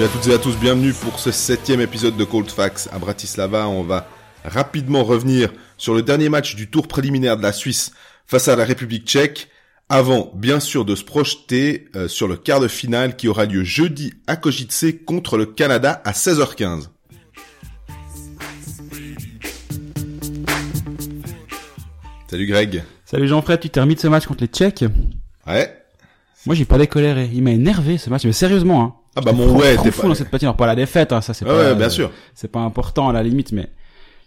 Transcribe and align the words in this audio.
Salut 0.00 0.12
à 0.12 0.16
toutes 0.16 0.30
et 0.30 0.34
à 0.34 0.38
tous, 0.38 0.56
bienvenue 0.56 0.94
pour 0.94 1.20
ce 1.20 1.30
septième 1.30 1.82
épisode 1.82 2.16
de 2.16 2.24
Cold 2.24 2.50
Facts 2.50 2.88
à 2.90 2.98
Bratislava. 2.98 3.68
On 3.68 3.82
va 3.82 4.08
rapidement 4.46 5.04
revenir 5.04 5.52
sur 5.76 5.92
le 5.92 6.00
dernier 6.00 6.30
match 6.30 6.56
du 6.56 6.70
tour 6.70 6.88
préliminaire 6.88 7.36
de 7.36 7.42
la 7.42 7.52
Suisse 7.52 7.92
face 8.26 8.48
à 8.48 8.56
la 8.56 8.64
République 8.64 9.06
tchèque, 9.06 9.50
avant 9.90 10.32
bien 10.34 10.58
sûr 10.58 10.86
de 10.86 10.94
se 10.94 11.04
projeter 11.04 11.90
euh, 11.96 12.08
sur 12.08 12.28
le 12.28 12.38
quart 12.38 12.60
de 12.60 12.68
finale 12.68 13.14
qui 13.14 13.28
aura 13.28 13.44
lieu 13.44 13.62
jeudi 13.62 14.14
à 14.26 14.36
Kojice 14.36 14.86
contre 15.04 15.36
le 15.36 15.44
Canada 15.44 16.00
à 16.06 16.12
16h15. 16.12 16.84
Salut 22.30 22.46
Greg. 22.46 22.84
Salut 23.04 23.28
Jean-Fred, 23.28 23.60
tu 23.60 23.68
termines 23.68 23.98
ce 23.98 24.08
match 24.08 24.24
contre 24.24 24.44
les 24.44 24.48
Tchèques? 24.48 24.86
Ouais. 25.46 25.76
Moi 26.46 26.54
j'ai 26.54 26.64
pas 26.64 26.78
décoléré, 26.78 27.28
il 27.34 27.42
m'a 27.42 27.50
énervé 27.50 27.98
ce 27.98 28.08
match, 28.08 28.24
mais 28.24 28.32
sérieusement 28.32 28.82
hein. 28.82 28.99
Ah 29.20 29.24
bah 29.24 29.32
mon 29.32 29.56
ouais, 29.56 29.76
t'es 29.76 29.90
fou 29.90 30.08
dans 30.08 30.14
cette 30.14 30.30
patinoire, 30.30 30.56
pas 30.56 30.66
la 30.66 30.74
défaite, 30.74 31.12
hein, 31.12 31.20
ça 31.20 31.34
c'est 31.34 31.44
pas. 31.44 31.56
ouais, 31.56 31.74
bien 31.74 31.88
sûr. 31.90 32.10
C'est 32.34 32.50
pas 32.50 32.60
important 32.60 33.08
à 33.08 33.12
la 33.12 33.22
limite, 33.22 33.52
mais 33.52 33.68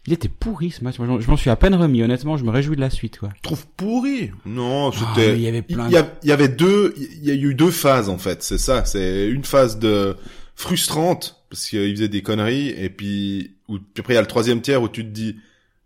il 0.05 0.13
était 0.13 0.27
pourri 0.29 0.71
ce 0.71 0.83
match. 0.83 0.99
Moi, 0.99 1.19
je 1.21 1.29
m'en 1.29 1.37
suis 1.37 1.49
à 1.49 1.55
peine 1.55 1.75
remis. 1.75 2.03
Honnêtement, 2.03 2.35
je 2.37 2.43
me 2.43 2.49
réjouis 2.51 2.75
de 2.75 2.81
la 2.81 2.89
suite, 2.89 3.19
quoi. 3.19 3.29
Tu 3.35 3.41
trouves 3.41 3.65
pourri? 3.77 4.31
Non, 4.45 4.89
Ah, 4.93 5.13
c'était. 5.15 5.35
il 5.35 5.41
y 5.41 5.47
avait 5.47 5.61
plein 5.61 5.87
Il 5.87 5.93
y, 5.93 5.97
a- 5.97 6.13
il 6.23 6.29
y 6.29 6.31
avait 6.31 6.49
deux. 6.49 6.93
Il 6.97 7.25
y 7.25 7.31
a 7.31 7.33
eu 7.35 7.55
deux 7.55 7.71
phases 7.71 8.09
en 8.09 8.17
fait. 8.17 8.43
C'est 8.43 8.57
ça. 8.57 8.83
C'est 8.85 9.27
une 9.29 9.43
phase 9.45 9.79
de 9.79 10.15
frustrante 10.55 11.43
parce 11.49 11.67
qu'il 11.67 11.91
faisait 11.95 12.07
des 12.07 12.21
conneries 12.21 12.69
et 12.69 12.89
puis 12.89 13.55
ou 13.67 13.77
puis 13.79 14.01
après 14.01 14.13
il 14.13 14.15
y 14.15 14.17
a 14.17 14.21
le 14.21 14.27
troisième 14.27 14.61
tiers 14.61 14.81
où 14.81 14.89
tu 14.89 15.03
te 15.03 15.09
dis 15.09 15.35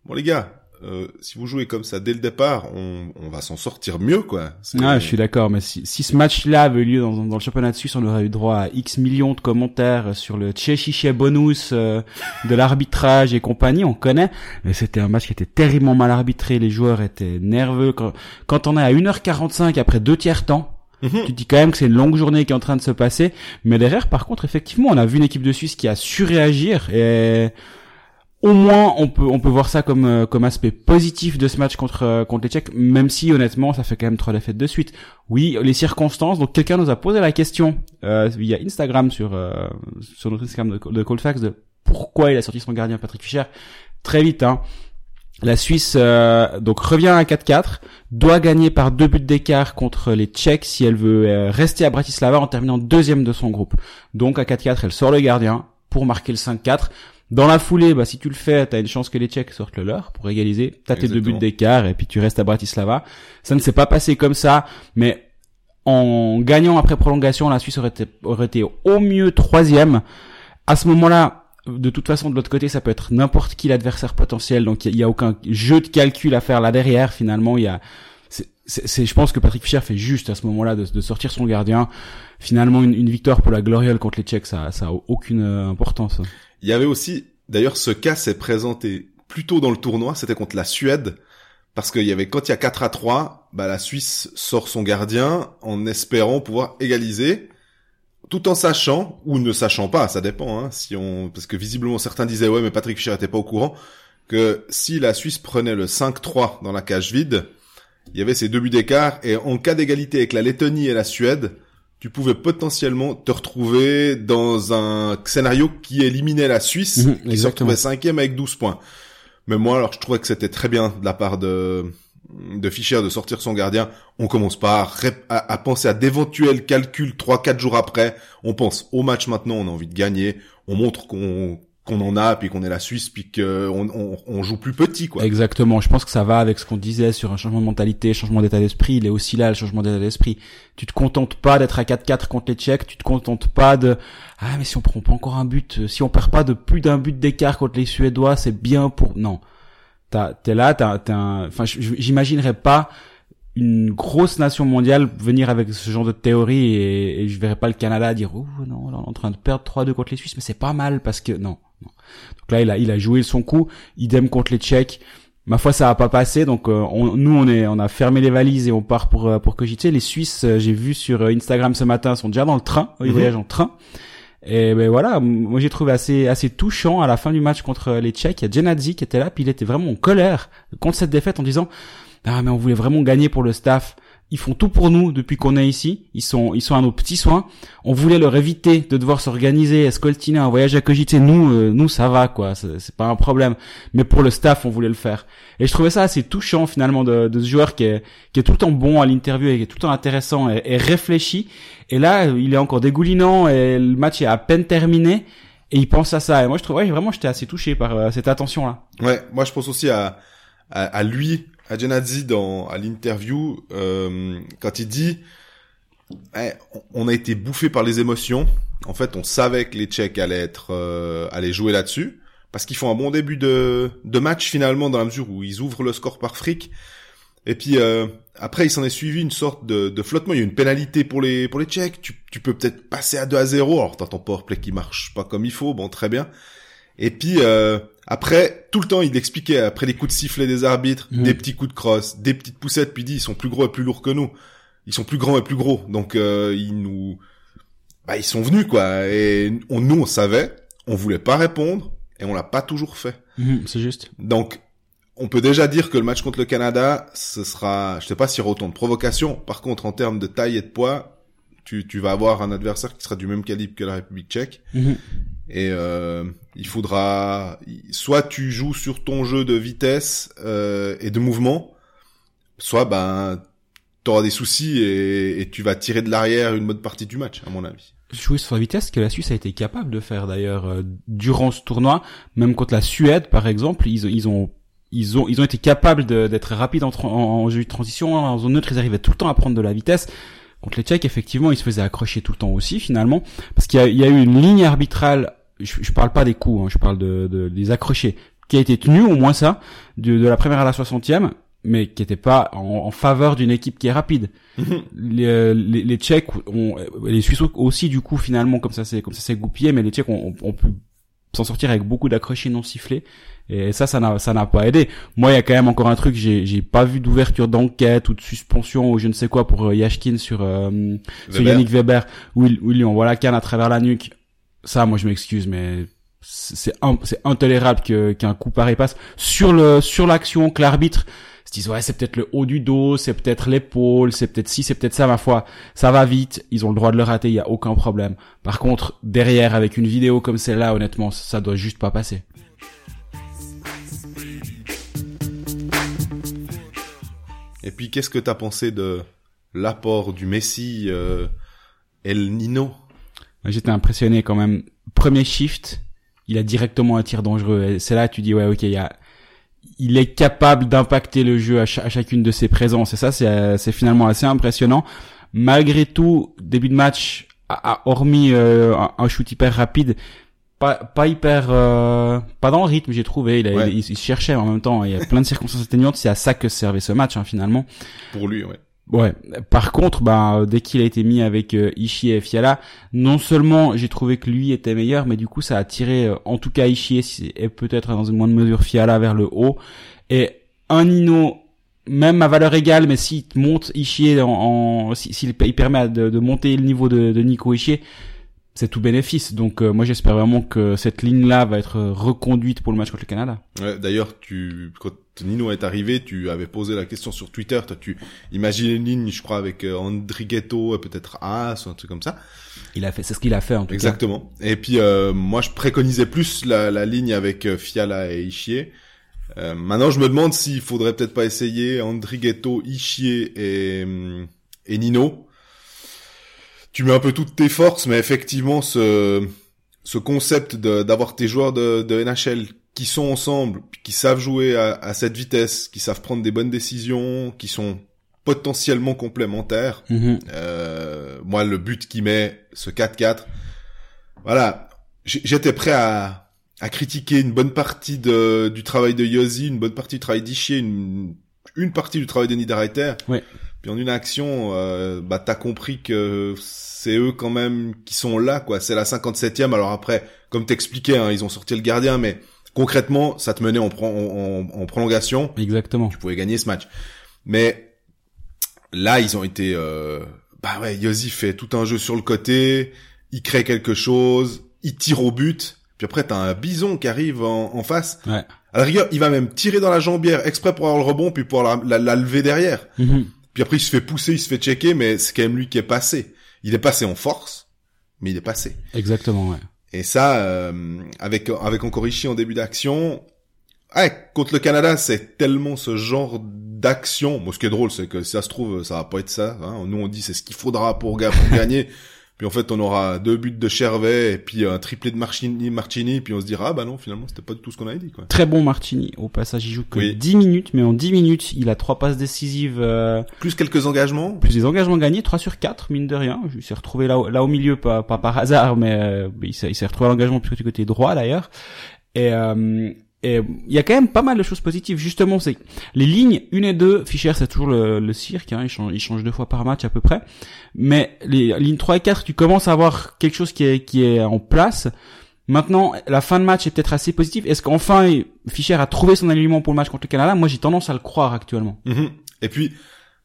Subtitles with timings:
[0.05, 0.56] bon les gars.
[0.83, 4.21] Euh, si vous jouez comme ça dès le départ, on, on va s'en sortir mieux,
[4.21, 4.51] quoi.
[4.81, 7.41] Ah, je suis d'accord, mais si, si ce match-là avait eu lieu dans, dans le
[7.41, 11.13] championnat de Suisse, on aurait eu droit à X millions de commentaires sur le Tchéchiché
[11.13, 12.01] bonus euh,
[12.49, 14.29] de l'arbitrage et compagnie, on connaît.
[14.63, 17.91] Mais c'était un match qui était terriblement mal arbitré, les joueurs étaient nerveux.
[17.93, 18.13] Quand,
[18.45, 21.25] quand on est à 1h45 après deux tiers temps, Mhm.
[21.27, 22.89] tu dis quand même que c'est une longue journée qui est en train de se
[22.89, 23.31] passer.
[23.63, 26.23] Mais derrière, par contre, effectivement, on a vu une équipe de Suisse qui a su
[26.23, 27.49] réagir et
[28.47, 31.57] au moins on peut on peut voir ça comme euh, comme aspect positif de ce
[31.57, 34.57] match contre euh, contre les Tchèques, même si honnêtement ça fait quand même trois défaites
[34.57, 34.93] de suite.
[35.29, 36.39] Oui, les circonstances.
[36.39, 39.67] Donc quelqu'un nous a posé la question euh, via Instagram sur euh,
[40.01, 41.53] sur notre Instagram de, Colfax de
[41.83, 43.43] pourquoi il a sorti son gardien Patrick Fischer
[44.03, 44.43] très vite.
[44.43, 44.61] Hein.
[45.43, 50.65] La Suisse donc revient à 4-4, doit gagner par deux buts d'écart contre les Tchèques
[50.65, 53.75] si elle veut rester à Bratislava en terminant deuxième de son groupe.
[54.15, 56.89] Donc à 4-4, elle sort le gardien pour marquer le 5-4.
[57.29, 59.75] Dans la foulée, bah si tu le fais, t'as une chance que les Tchèques sortent
[59.75, 60.81] le leur pour égaliser.
[60.85, 63.03] T'as tes deux buts d'écart et puis tu restes à Bratislava.
[63.43, 64.65] Ça ne s'est pas passé comme ça,
[64.95, 65.27] mais
[65.83, 70.01] en gagnant après prolongation, la Suisse aurait été, aurait été au mieux troisième.
[70.67, 74.13] À ce moment-là, de toute façon, de l'autre côté, ça peut être n'importe qui l'adversaire
[74.13, 74.63] potentiel.
[74.65, 77.13] Donc, il y, a aucun jeu de calcul à faire là derrière.
[77.13, 77.81] Finalement, il y a,
[78.29, 81.45] c'est, je pense que Patrick Fischer fait juste à ce moment-là de, de sortir son
[81.45, 81.87] gardien.
[82.39, 85.69] Finalement, une, une victoire pour la Gloriole contre les Tchèques, ça, ça a aucune euh,
[85.69, 86.21] importance.
[86.61, 90.35] Il y avait aussi, d'ailleurs, ce cas s'est présenté plus tôt dans le tournoi, c'était
[90.35, 91.17] contre la Suède,
[91.75, 94.67] parce qu'il y avait, quand il y a 4 à 3, bah, la Suisse sort
[94.67, 97.49] son gardien en espérant pouvoir égaliser,
[98.29, 101.97] tout en sachant, ou ne sachant pas, ça dépend, hein, si on, parce que visiblement
[101.97, 103.75] certains disaient, ouais, mais Patrick Fischer était pas au courant,
[104.27, 107.45] que si la Suisse prenait le 5-3 dans la cage vide,
[108.13, 110.93] il y avait ces deux buts d'écart, et en cas d'égalité avec la Lettonie et
[110.93, 111.51] la Suède,
[111.99, 117.47] tu pouvais potentiellement te retrouver dans un scénario qui éliminait la Suisse, Mhm, qui se
[117.47, 118.79] retrouvait cinquième avec 12 points.
[119.47, 121.85] Mais moi, alors, je trouvais que c'était très bien de la part de,
[122.55, 123.89] de Fischer de sortir son gardien.
[124.19, 128.15] On commence pas à, rép- à- à penser à d'éventuels calculs 3-4 jours après.
[128.43, 130.37] On pense au match maintenant, on a envie de gagner.
[130.67, 134.43] On montre qu'on qu'on en a, puis qu'on est la Suisse, puis qu'on on, on
[134.43, 135.25] joue plus petit, quoi.
[135.25, 135.81] Exactement.
[135.81, 138.41] Je pense que ça va avec ce qu'on disait sur un changement de mentalité, changement
[138.41, 138.97] d'état d'esprit.
[138.97, 140.37] Il est aussi là, le changement d'état d'esprit.
[140.75, 142.85] Tu te contentes pas d'être à 4-4 contre les Tchèques.
[142.85, 143.97] Tu te contentes pas de,
[144.39, 146.81] ah, mais si on prend pas encore un but, si on perd pas de plus
[146.81, 149.39] d'un but d'écart contre les Suédois, c'est bien pour, non.
[150.43, 152.89] T'es là, t'as, t'as un, enfin, j'imaginerais pas
[153.55, 157.67] une grosse nation mondiale venir avec ce genre de théorie et, et je verrais pas
[157.67, 160.35] le Canada dire, oh, non, on est en train de perdre 3-2 contre les Suisses,
[160.35, 161.89] mais c'est pas mal parce que, non, non.
[161.89, 163.67] Donc là, il a, il a joué son coup.
[163.97, 164.99] Idem contre les Tchèques.
[165.45, 166.45] Ma foi, ça a pas passé.
[166.45, 169.27] Donc euh, on- nous, on est, on a fermé les valises et on part pour
[169.27, 169.91] euh, pour cogiter.
[169.91, 172.93] Les Suisses, euh, j'ai vu sur euh, Instagram ce matin, sont déjà dans le train.
[172.99, 173.11] Ils Mhm.
[173.13, 173.71] voyagent en train.
[174.45, 177.93] Et ben voilà, moi j'ai trouvé assez assez touchant à la fin du match contre
[177.93, 178.41] les Tchèques.
[178.41, 180.49] Il y a Genadzi qui était là, puis il était vraiment en colère
[180.79, 181.67] contre cette défaite en disant
[182.25, 183.95] ah mais on voulait vraiment gagner pour le staff.
[184.29, 186.07] Ils font tout pour nous depuis qu'on est ici.
[186.13, 187.45] Ils sont ils sont à nos petits soins.
[187.85, 191.19] On voulait leur éviter de devoir s'organiser, escoltiner un voyage à cogiter.
[191.19, 193.55] Nous euh, nous ça va quoi, c'est pas un problème.
[193.93, 195.25] Mais pour le staff, on voulait le faire.
[195.59, 198.03] Et je trouvais ça assez touchant finalement de, de ce joueur qui est
[198.33, 200.49] qui est tout le temps bon à l'interview et qui est tout le temps intéressant
[200.49, 201.47] et, et réfléchi.
[201.89, 205.23] Et là, il est encore dégoulinant et le match est à peine terminé.
[205.71, 206.43] Et il pense à ça.
[206.43, 208.83] Et moi, je trouve, ouais, vraiment, j'étais assez touché par euh, cette attention-là.
[209.01, 210.17] Ouais, moi je pense aussi à,
[210.71, 215.19] à, à lui, à Genadzi dans à l'interview euh, quand il dit
[216.37, 218.47] Eh, on- on a été bouffé par les émotions.
[218.85, 222.21] En fait, on savait que les Tchèques allaient être euh, allaient jouer là-dessus
[222.51, 225.59] parce qu'ils font un bon début de de match finalement dans la mesure où ils
[225.61, 226.71] ouvrent le score par fric.
[227.45, 230.33] Et puis euh, après, il s'en est suivi une sorte de, de flottement.
[230.33, 232.01] Il y a une pénalité pour les pour les Tchèques.
[232.01, 233.79] Tu, tu peux peut-être passer à 2 à 0.
[233.79, 235.73] Alors t'as ton powerplay qui marche pas comme il faut.
[235.73, 236.29] Bon, très bien.
[236.99, 240.63] Et puis euh, après, tout le temps, il expliquait après les coups de sifflet des
[240.63, 241.23] arbitres, Mhm.
[241.23, 242.93] des petits coups de crosse, des petites poussettes.
[242.93, 244.31] Puis il dit, ils sont plus gros et plus lourds que nous.
[244.85, 245.83] Ils sont plus grands et plus gros.
[245.89, 247.19] Donc euh, ils nous
[248.07, 249.05] bah ils sont venus quoi.
[249.07, 250.55] Et on, nous on savait,
[250.87, 253.21] on voulait pas répondre et on l'a pas toujours fait.
[253.37, 254.09] Mhm, c'est juste.
[254.17, 254.61] Donc
[255.17, 258.27] on peut déjà dire que le match contre le Canada, ce sera, je sais pas
[258.29, 259.35] s'il y aura autant de provocation.
[259.35, 261.17] Par contre, en termes de taille et de poids,
[261.65, 264.61] tu, tu vas avoir un adversaire qui sera du même calibre que la République tchèque.
[264.73, 264.95] Mhm.
[265.49, 267.59] Et euh, il faudra,
[267.91, 271.73] soit tu joues sur ton jeu de vitesse euh, et de mouvement,
[272.57, 273.41] soit ben
[274.03, 277.49] t'auras des soucis et, tu vas tirer de l'arrière une bonne partie du match, à
[277.49, 277.93] mon avis.
[278.11, 281.51] Jouer sur la vitesse, que la Suisse a été capable de faire d'ailleurs euh, durant
[281.51, 282.03] ce tournoi,
[282.35, 284.49] même contre la Suède par exemple, ils, ils ont
[284.93, 288.71] ils ont ils ont été capables d'être rapides en, jeu de transition, en zone neutre,
[288.71, 290.07] ils arrivaient tout le temps à prendre de la vitesse.
[290.61, 293.21] Contre les Tchèques, effectivement, ils se faisaient accrocher tout le temps aussi finalement,
[293.55, 295.33] parce qu'il y a eu une ligne arbitrale.
[295.59, 298.15] Je, je parle pas des coups, hein, je parle de, de des accrochés,
[298.47, 299.59] qui a été tenue au moins ça
[299.97, 301.31] de, de la première à la soixantième,
[301.63, 304.29] mais qui était pas en, en faveur d'une équipe qui est rapide.
[304.95, 306.75] Les, euh, les, les Tchèques ont,
[307.05, 309.91] les Suisses aussi du coup finalement comme ça c'est comme ça c'est goupillé mais les
[309.91, 310.67] Tchèques ont, ont, ont pu
[311.35, 313.03] s'en sortir avec beaucoup d'accrochés non sifflés.
[313.49, 314.89] Et ça ça n'a ça n'a pas aidé.
[315.15, 318.09] Moi il y a quand même encore un truc j'ai j'ai pas vu d'ouverture d'enquête
[318.09, 320.97] ou de suspension ou je ne sais quoi pour euh, Yashkin sur euh,
[321.29, 321.41] sur.
[321.41, 322.05] Yannick Weber
[322.35, 324.11] où il, où il lui envoie la canne à travers la nuque
[324.67, 325.85] ça moi je m'excuse mais
[326.21, 326.73] c'est
[327.23, 327.81] intolérable
[328.15, 328.95] qu'un coup pareil passe.
[329.15, 331.05] Sur le sur l'action que l'arbitre
[331.45, 334.63] se dise ouais c'est peut-être le haut du dos c'est peut-être l'épaule c'est peut-être ci
[334.63, 335.45] c'est peut-être ça ma foi.
[335.73, 338.15] Ça va vite ils ont le droit de le rater il y a aucun problème.
[338.43, 342.23] Par contre derrière avec une vidéo comme celle-là honnêtement ça doit juste pas passer.
[347.67, 349.01] Et puis, qu'est-ce que t'as pensé de
[349.53, 351.27] l'apport du Messi euh,
[352.05, 352.73] El Nino?
[353.47, 354.63] J'étais impressionné quand même.
[354.95, 355.81] Premier shift
[356.29, 357.77] il a directement un tir dangereux.
[357.79, 358.91] C'est là que tu dis ouais ok il y a
[359.79, 362.93] il est capable d'impacter le jeu à, cha- à chacune de ses présences.
[362.93, 364.83] Et ça c'est euh, c'est finalement assez impressionnant.
[365.33, 369.95] Malgré tout début de match a, a- hormis euh, un, un shoot hyper rapide
[370.59, 373.41] pas pas hyper euh, pas dans le rythme j'ai trouvé.
[373.41, 373.69] Il, a- Ouais.
[373.71, 375.95] il, il se cherchait en même temps il y a plein de circonstances atténuantes.
[375.97, 377.65] C'est à ça que servait ce match hein, finalement.
[378.13, 378.59] Pour lui, ouais.
[378.91, 379.13] Ouais.
[379.49, 382.61] Par contre, bah, dès qu'il a été mis avec euh, Ishii et Fiala,
[382.93, 386.15] non seulement j'ai trouvé que lui était meilleur, mais du coup, ça a tiré, euh,
[386.23, 389.57] en tout cas, Ishii et- peut-être dans une moindre mesure Fiala vers le haut.
[390.09, 390.29] Et
[390.69, 391.35] un Nino,
[391.85, 395.89] même à valeur égale, mais s'il te monte Ishii en, en si- s'il il permet
[395.89, 397.81] de, de monter le niveau de, de Nico Ishii,
[398.55, 399.33] c'est tout bénéfice.
[399.33, 403.03] Donc, euh, moi, j'espère vraiment que cette ligne-là va être reconduite pour le match contre
[403.03, 403.41] le Canada.
[403.61, 404.91] Ouais, D'ailleurs, tu quand
[405.23, 407.59] Nino est arrivé, tu avais posé la question sur Twitter.
[407.65, 407.97] Toi, tu
[408.31, 412.01] imaginais une ligne, je crois, avec euh, Andrighetto, et peut-être As ou un truc comme
[412.01, 412.17] ça.
[412.75, 413.75] Il a fait, c'est ce qu'il a fait en tout cas.
[413.75, 414.31] Exactement.
[414.41, 418.71] Et puis euh, moi, je préconisais plus la, la ligne avec euh, Fiala et Ishier.
[419.37, 423.85] Euh, maintenant, je me demande s'il faudrait peut-être pas essayer Andrighetto, Ishier et,
[424.65, 425.27] et Nino.
[426.71, 429.27] Tu mets un peu toutes tes forces, mais effectivement, ce,
[429.83, 432.45] ce concept d'avoir tes joueurs de, de NHL
[432.77, 436.51] qui sont ensemble, qui savent jouer à, à cette vitesse, qui savent prendre des bonnes
[436.51, 437.79] décisions, qui sont
[438.23, 440.19] potentiellement complémentaires, Mhm.
[440.31, 443.25] euh, moi, le but qui met ce 4-4,
[444.23, 444.69] voilà,
[445.05, 449.73] j'étais prêt à, à critiquer une bonne partie de, du travail de Yossi, une bonne
[449.73, 451.15] partie du travail d'Ishier, une,
[451.55, 452.93] une partie du travail de Niederreiter.
[453.07, 453.23] Ouais.
[453.63, 458.19] Puis en une action, euh, bah t'as compris que c'est eux quand même qui sont
[458.19, 458.59] là, quoi.
[458.59, 459.51] C'est la 57e.
[459.55, 462.19] Alors après, comme t'expliquais, hein, ils ont sorti le gardien, mais
[462.57, 465.89] concrètement, ça te menait en, pro- en, en- en prolongation Exactement.
[465.89, 466.67] tu pouvais gagner ce match.
[467.23, 467.75] Mais
[468.73, 469.53] là, ils ont été...
[469.53, 469.99] Euh,
[470.41, 472.73] bah ouais, Yossi fait tout un jeu sur le côté,
[473.11, 477.21] il crée quelque chose, il tire au but, puis après t'as un bison qui arrive
[477.23, 477.99] en, en face.
[478.07, 478.23] Ouais.
[478.53, 481.11] À la rigueur, il va même tirer dans la jambière exprès pour avoir le rebond,
[481.11, 482.65] puis pour la, la, la lever derrière.
[482.79, 483.05] Mhm.
[483.35, 485.47] Puis après, il se fait pousser, il se fait checker, mais c'est quand même lui
[485.47, 486.15] qui est passé.
[486.41, 487.49] Il est passé en force,
[488.01, 488.55] mais il est passé.
[488.73, 489.37] Exactement, ouais.
[489.73, 493.03] Et ça, euh, avec avec encore Ishii en début d'action,
[493.75, 497.19] ouais, contre le Canada, c'est tellement ce genre d'action.
[497.19, 499.09] Moi, ce qui est drôle, c'est que si ça se trouve, ça va pas être
[499.09, 499.37] ça.
[499.41, 499.65] Hein.
[499.67, 500.97] Nous, on dit c'est ce qu'il faudra pour
[501.31, 501.67] gagner.
[502.17, 505.51] Puis en fait, on aura deux buts de Chervet et puis un triplé de Marchini,
[505.51, 507.67] Marchini puis on se dira ah bah non, finalement, c'était pas du tout ce qu'on
[507.67, 508.05] avait dit quoi.
[508.05, 508.91] Très bon Martini.
[508.97, 509.95] Au passage, il joue que Oui.
[509.95, 514.13] 10 minutes, mais en 10 minutes, il a trois passes décisives, euh, Plus quelques engagements.
[514.13, 516.19] plus des engagements gagnés, 3 sur 4, mine de rien.
[516.35, 519.33] Il s'est retrouvé là, au- là au milieu, pas, pas par hasard, mais euh, il
[519.35, 521.29] s'est il s'est retrouvé à l'engagement plutôt du côté droit d'ailleurs.
[521.93, 522.71] Et euh,
[523.15, 524.77] et il y a quand même pas mal de choses positives.
[524.77, 525.37] Justement, c'est
[525.75, 528.79] les lignes 1 et 2, Fischer c'est toujours le, le cirque, hein, il, change, il
[528.79, 530.01] change deux fois par match à peu près.
[530.55, 533.83] Mais les lignes 3 et 4, tu commences à avoir quelque chose qui est, qui
[533.83, 534.67] est en place.
[535.29, 537.27] Maintenant, la fin de match est peut-être assez positive.
[537.27, 540.15] Est-ce qu'enfin Fischer a trouvé son alignement pour le match contre le Canada?
[540.15, 541.59] Moi, j'ai tendance à le croire actuellement.
[541.65, 541.89] Mhm.
[542.21, 542.53] Et puis,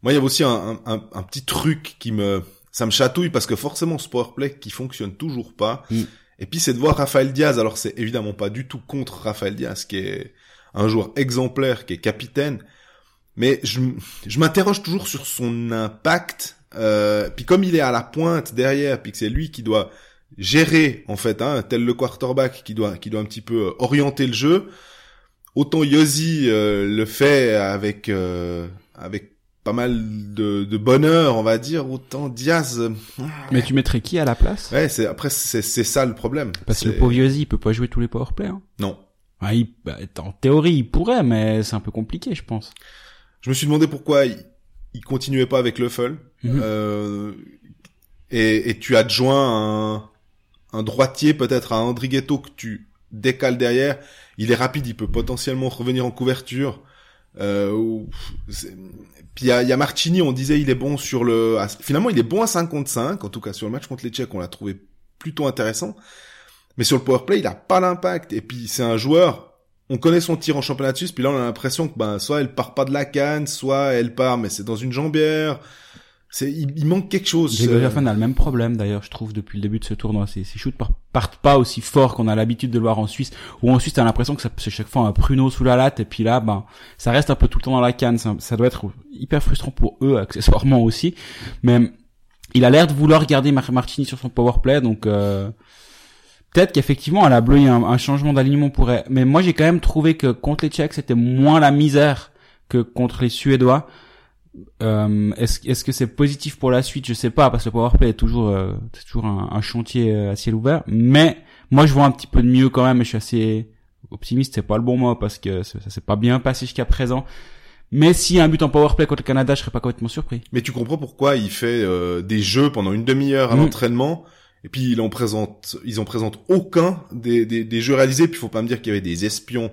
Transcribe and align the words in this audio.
moi, 0.03 0.13
il 0.13 0.15
y 0.15 0.19
avait 0.19 0.27
aussi 0.27 0.45
un, 0.45 0.51
un, 0.51 0.81
un- 0.87 1.03
un 1.13 1.23
petit 1.25 1.45
truc 1.45 1.97
qui 1.99 2.13
me 2.13 2.43
ça 2.71 2.87
me 2.87 2.91
chatouille 2.91 3.29
parce 3.29 3.45
que 3.47 3.55
forcément 3.55 3.99
ce 3.99 4.09
powerplay 4.09 4.55
qui 4.59 4.71
fonctionne 4.71 5.13
toujours 5.13 5.53
pas. 5.53 5.83
Mm. 5.91 6.03
Et 6.43 6.47
puis 6.47 6.59
c'est 6.59 6.75
de 6.75 6.79
voir 6.79 6.97
Rafael 6.97 7.33
Diaz. 7.33 7.61
Alors 7.61 7.79
c'est 7.79 7.97
évidemment 7.97 8.33
pas 8.33 8.51
du 8.51 8.67
tout 8.67 8.81
contre 8.85 9.23
Rafael 9.23 9.55
Diaz, 9.55 9.85
qui 9.85 9.99
est 9.99 10.35
un 10.75 10.89
joueur 10.89 11.13
exemplaire, 11.15 11.87
qui 11.87 11.95
est 11.95 11.99
capitaine. 11.99 12.65
Mais 13.37 13.61
je, 13.63 13.81
je 14.27 14.41
m'interroge 14.41 14.83
toujours 14.83 15.07
sur 15.07 15.25
son 15.25 15.71
impact. 15.71 16.57
Euh, 16.75 17.31
puis 17.31 17.45
comme 17.45 17.63
il 17.63 17.77
est 17.77 17.81
à 17.81 17.93
la 17.93 18.03
pointe 18.03 18.55
derrière, 18.55 19.01
puis 19.01 19.13
que 19.13 19.19
c'est 19.19 19.29
lui 19.29 19.53
qui 19.53 19.63
doit 19.63 19.91
gérer 20.37 21.05
en 21.07 21.17
fait, 21.17 21.43
hein, 21.43 21.63
tel 21.63 21.85
le 21.85 21.95
quarterback 21.95 22.65
qui 22.65 22.75
doit 22.75 22.97
qui 22.97 23.09
doit 23.09 23.21
un 23.21 23.25
petit 23.25 23.41
peu 23.41 23.69
euh, 23.69 23.71
orienter 23.79 24.27
le 24.27 24.33
jeu. 24.33 24.69
Autant 25.55 25.85
Yossi 25.85 26.49
euh, 26.49 26.89
le 26.89 27.05
fait 27.05 27.55
avec 27.55 28.09
euh, 28.09 28.67
avec 28.97 29.32
pas 29.65 29.73
mal 29.73 30.35
de, 30.35 30.65
de 30.65 30.77
bonheur, 30.77 31.37
on 31.37 31.43
va 31.43 31.59
dire, 31.59 31.89
autant 31.91 32.29
Diaz. 32.29 32.81
Mais 33.53 33.63
tu 33.63 33.75
mettrais 33.75 34.01
qui 34.01 34.19
à 34.19 34.25
la 34.25 34.35
place? 34.35 34.71
Ouais, 34.73 34.89
c'est 34.89 35.07
après 35.07 35.31
c'est 35.31 35.63
c'est 35.63 35.85
ça 35.85 36.05
le 36.05 36.15
problème. 36.15 36.53
Parce 36.67 36.81
que 36.81 36.89
le 36.89 36.97
pauvre 36.97 37.13
Yossi, 37.13 37.41
il 37.43 37.47
peut 37.47 37.59
pas 37.59 37.73
jouer 37.73 37.89
tous 37.89 38.01
les 38.01 38.09
powerplays. 38.09 38.47
Hein. 38.49 38.61
Non. 38.81 38.99
Ah, 39.41 39.55
il- 39.55 39.69
bah, 39.85 39.99
en 40.19 40.33
théorie, 40.33 40.75
il 40.75 40.85
pourrait, 40.91 41.23
mais 41.23 41.63
c'est 41.63 41.75
un 41.75 41.81
peu 41.81 41.91
compliqué, 41.91 42.35
je 42.35 42.45
pense. 42.45 42.71
Je 43.41 43.51
me 43.51 43.55
suis 43.55 43.67
demandé 43.67 43.87
pourquoi 43.89 44.25
il, 44.27 44.37
il 44.95 45.05
continuait 45.05 45.47
pas 45.47 45.59
avec 45.59 45.79
Luffel. 45.79 46.17
Mhm. 46.45 46.61
Euh, 46.63 47.33
et, 48.31 48.71
et 48.71 48.79
tu 48.79 48.97
adjoins 48.97 49.95
un, 49.95 50.79
un 50.79 50.83
droitier 50.83 51.35
peut-être 51.35 51.73
à 51.73 51.81
Andrighetto 51.83 52.39
que 52.39 52.51
tu 52.57 52.89
décales 53.11 53.59
derrière. 53.59 53.99
Il 54.39 54.51
est 54.51 54.55
rapide, 54.57 54.87
il 54.87 54.95
peut 54.97 55.09
potentiellement 55.09 55.69
revenir 55.69 56.07
en 56.07 56.11
couverture. 56.11 56.81
Euh, 57.41 58.01
puis 59.35 59.47
il 59.47 59.49
y 59.49 59.53
a, 59.53 59.63
y 59.63 59.73
a 59.73 59.77
Martini, 59.77 60.21
on 60.21 60.33
disait 60.33 60.61
il 60.61 60.69
est 60.69 60.75
bon 60.75 60.97
sur 60.97 61.25
le... 61.25 61.59
finalement, 61.81 62.11
il 62.11 62.19
est 62.19 62.25
bon 62.25 62.43
à 62.43 62.47
5 62.47 62.69
contre 62.69 62.91
5. 62.91 63.25
En 63.25 63.29
tout 63.29 63.41
cas, 63.41 63.53
sur 63.53 63.67
le 63.67 63.73
match 63.73 63.87
contre 63.87 64.05
les 64.05 64.11
Tchèques, 64.11 64.35
on 64.35 64.41
l'a 64.41 64.49
trouvé 64.49 64.77
plutôt 65.19 65.47
intéressant. 65.47 65.97
Mais 66.77 66.85
sur 66.85 66.97
le 66.97 67.05
powerplay, 67.05 67.39
il 67.39 67.47
a 67.47 67.55
pas 67.55 67.81
l'impact. 67.81 68.33
Et 68.33 68.41
puis 68.41 68.69
c'est 68.69 68.83
un 68.83 68.97
joueur, 68.97 69.53
on 69.91 69.99
connaît 69.99 70.21
son 70.21 70.37
tir 70.37 70.57
en 70.57 70.63
championnat 70.63 70.93
de 70.93 70.97
Suisse, 70.99 71.13
puis 71.13 71.23
là 71.23 71.31
on 71.31 71.37
a 71.37 71.45
l'impression 71.45 71.89
que 71.89 71.99
ben 71.99 72.19
soit 72.19 72.41
elle 72.41 72.55
part 72.55 72.75
pas 72.75 72.85
de 72.85 72.93
la 72.93 73.05
canne, 73.05 73.47
soit 73.47 73.93
elle 73.93 74.15
part, 74.15 74.39
mais 74.39 74.49
c'est 74.49 74.65
dans 74.65 74.77
une 74.77 74.93
jambière. 74.93 75.61
C'est 76.35 76.51
il, 76.51 76.73
il 76.77 76.87
manque 76.87 77.11
quelque 77.11 77.29
chose. 77.29 77.59
Grégory 77.59 77.85
Euh, 77.85 78.07
a 78.07 78.13
le 78.15 78.19
même 78.19 78.33
problème 78.35 78.79
d'ailleurs, 78.79 79.03
je 79.03 79.11
trouve, 79.11 79.35
depuis 79.35 79.59
le 79.59 79.63
début 79.63 79.79
de 79.81 79.85
ce 79.85 79.93
tournoi. 79.93 80.27
Ses, 80.27 80.45
ses 80.45 80.59
shoots 80.59 80.75
par- 80.75 80.93
partent 81.13 81.37
pas 81.37 81.59
aussi 81.59 81.83
fort 81.83 82.15
qu'on 82.15 82.27
a 82.27 82.35
l'habitude 82.35 82.71
de 82.71 82.79
le 82.79 82.83
voir 82.85 82.99
en 82.99 83.07
Suisse. 83.07 83.33
Ou 83.63 83.71
en 83.71 83.79
Suisse, 83.79 83.93
t'as 83.93 84.03
l'impression 84.05 84.35
que 84.35 84.41
ça- 84.41 84.49
c'est 84.57 84.71
chaque 84.71 84.89
fois 84.89 85.03
un 85.07 85.13
pruneau 85.13 85.51
sous 85.51 85.63
la 85.63 85.77
latte, 85.77 86.01
et 86.01 86.07
puis 86.07 86.25
là, 86.25 86.41
ben, 86.41 86.65
ça 86.97 87.11
reste 87.13 87.29
un 87.29 87.35
peu 87.35 87.49
tout 87.49 87.59
le 87.59 87.65
temps 87.65 87.73
dans 87.73 87.83
la 87.83 87.93
canne. 87.93 88.17
Ça, 88.17 88.35
ça 88.39 88.57
doit 88.57 88.67
être 88.67 88.87
hyper 89.13 89.43
frustrant 89.43 89.71
pour 89.73 89.99
eux, 90.01 90.17
accessoirement 90.17 90.81
aussi. 90.83 91.15
Mais 91.63 91.93
il 92.55 92.65
a 92.65 92.71
l'air 92.71 92.87
de 92.87 92.95
vouloir 92.95 93.27
garder 93.27 93.53
Mar- 93.53 93.71
Martini 93.71 94.07
sur 94.07 94.19
son 94.19 94.31
powerplay, 94.31 94.81
donc 94.81 95.05
euh, 95.07 95.51
peut-être 96.55 96.73
qu'effectivement, 96.73 97.25
à 97.25 97.29
la 97.29 97.43
bleue, 97.43 97.59
il 97.59 97.65
y 97.65 97.69
a 97.69 97.75
un, 97.75 97.85
un 97.85 97.99
changement 97.99 98.33
d'alignement 98.33 98.71
pourrait. 98.71 99.05
Mais 99.11 99.27
moi, 99.27 99.43
j'ai 99.43 99.53
quand 99.53 99.65
même 99.65 99.81
trouvé 99.81 100.17
que 100.17 100.29
contre 100.33 100.65
les 100.65 100.71
Tchèques, 100.71 100.95
c'était 100.95 101.15
moins 101.15 101.61
la 101.61 101.71
misère 101.71 102.33
que 102.71 102.79
contre 102.79 103.21
les 103.23 103.29
Suédois. 103.29 103.87
Euh, 104.83 105.33
est-ce 105.39 105.67
est-ce 105.69 105.83
que 105.85 105.93
c'est 105.93 106.07
positif 106.07 106.57
pour 106.57 106.71
la 106.71 106.83
suite? 106.83 107.07
Je 107.07 107.15
sais 107.15 107.31
pas 107.31 107.51
parce 107.51 107.65
que 107.65 107.69
le 107.69 107.73
powerplay 107.73 108.11
est 108.11 108.15
toujours 108.15 108.49
euh, 108.49 108.75
c'est 108.93 109.05
toujours 109.07 109.25
un, 109.25 109.49
un 109.51 109.61
chantier 109.63 110.13
euh, 110.15 110.33
à 110.33 110.37
ciel 110.37 110.55
ouvert. 110.55 110.83
Mais 110.87 111.39
moi 111.71 111.87
je 111.87 111.93
vois 111.93 112.05
un 112.05 112.11
petit 112.11 112.27
peu 112.27 112.43
de 112.43 112.49
mieux 112.49 112.69
quand 112.69 112.85
même. 112.85 113.01
Et 113.01 113.05
je 113.05 113.09
suis 113.09 113.17
assez 113.17 113.69
optimiste. 114.11 114.55
C'est 114.55 114.63
pas 114.63 114.77
le 114.77 114.83
bon 114.83 114.97
mot 114.99 115.15
parce 115.15 115.39
que 115.39 115.63
ça, 115.63 115.81
ça 115.81 115.89
s'est 115.91 116.01
pas 116.03 116.17
bien 116.17 116.39
passé 116.39 116.67
jusqu'à 116.67 116.85
présent. 116.85 117.25
Mais 117.91 118.13
s'il 118.15 118.37
y 118.37 118.41
a 118.41 118.45
un 118.45 118.49
but 118.49 118.63
en 118.63 118.69
powerplay 118.71 119.07
contre 119.07 119.23
le 119.23 119.27
Canada, 119.27 119.55
je 119.55 119.61
serais 119.61 119.71
pas 119.71 119.81
complètement 119.81 120.09
surpris. 120.09 120.41
Mais 120.53 120.63
tu 120.63 120.73
comprends 120.73 120.97
pourquoi 120.99 121.37
il 121.37 121.51
fait 121.51 121.83
euh, 121.83 122.23
des 122.23 122.41
jeux 122.41 122.73
pendant 122.73 122.93
une 122.93 123.05
demi-heure 123.05 123.53
à 123.53 123.57
Mm. 123.57 123.59
l'entraînement 123.61 124.25
et 124.65 124.69
puis 124.69 124.93
il 124.93 125.01
en 125.01 125.09
présente, 125.09 125.77
ils 125.85 125.99
en 125.99 126.05
présentent 126.05 126.39
aucun 126.49 127.03
des, 127.13 127.45
des, 127.47 127.65
des 127.65 127.81
jeux 127.81 127.95
réalisés. 127.95 128.29
Puis 128.29 128.39
faut 128.39 128.49
pas 128.49 128.63
me 128.63 128.69
dire 128.69 128.81
qu'il 128.81 128.93
y 128.93 128.97
avait 128.97 129.01
des 129.01 129.25
espions 129.25 129.71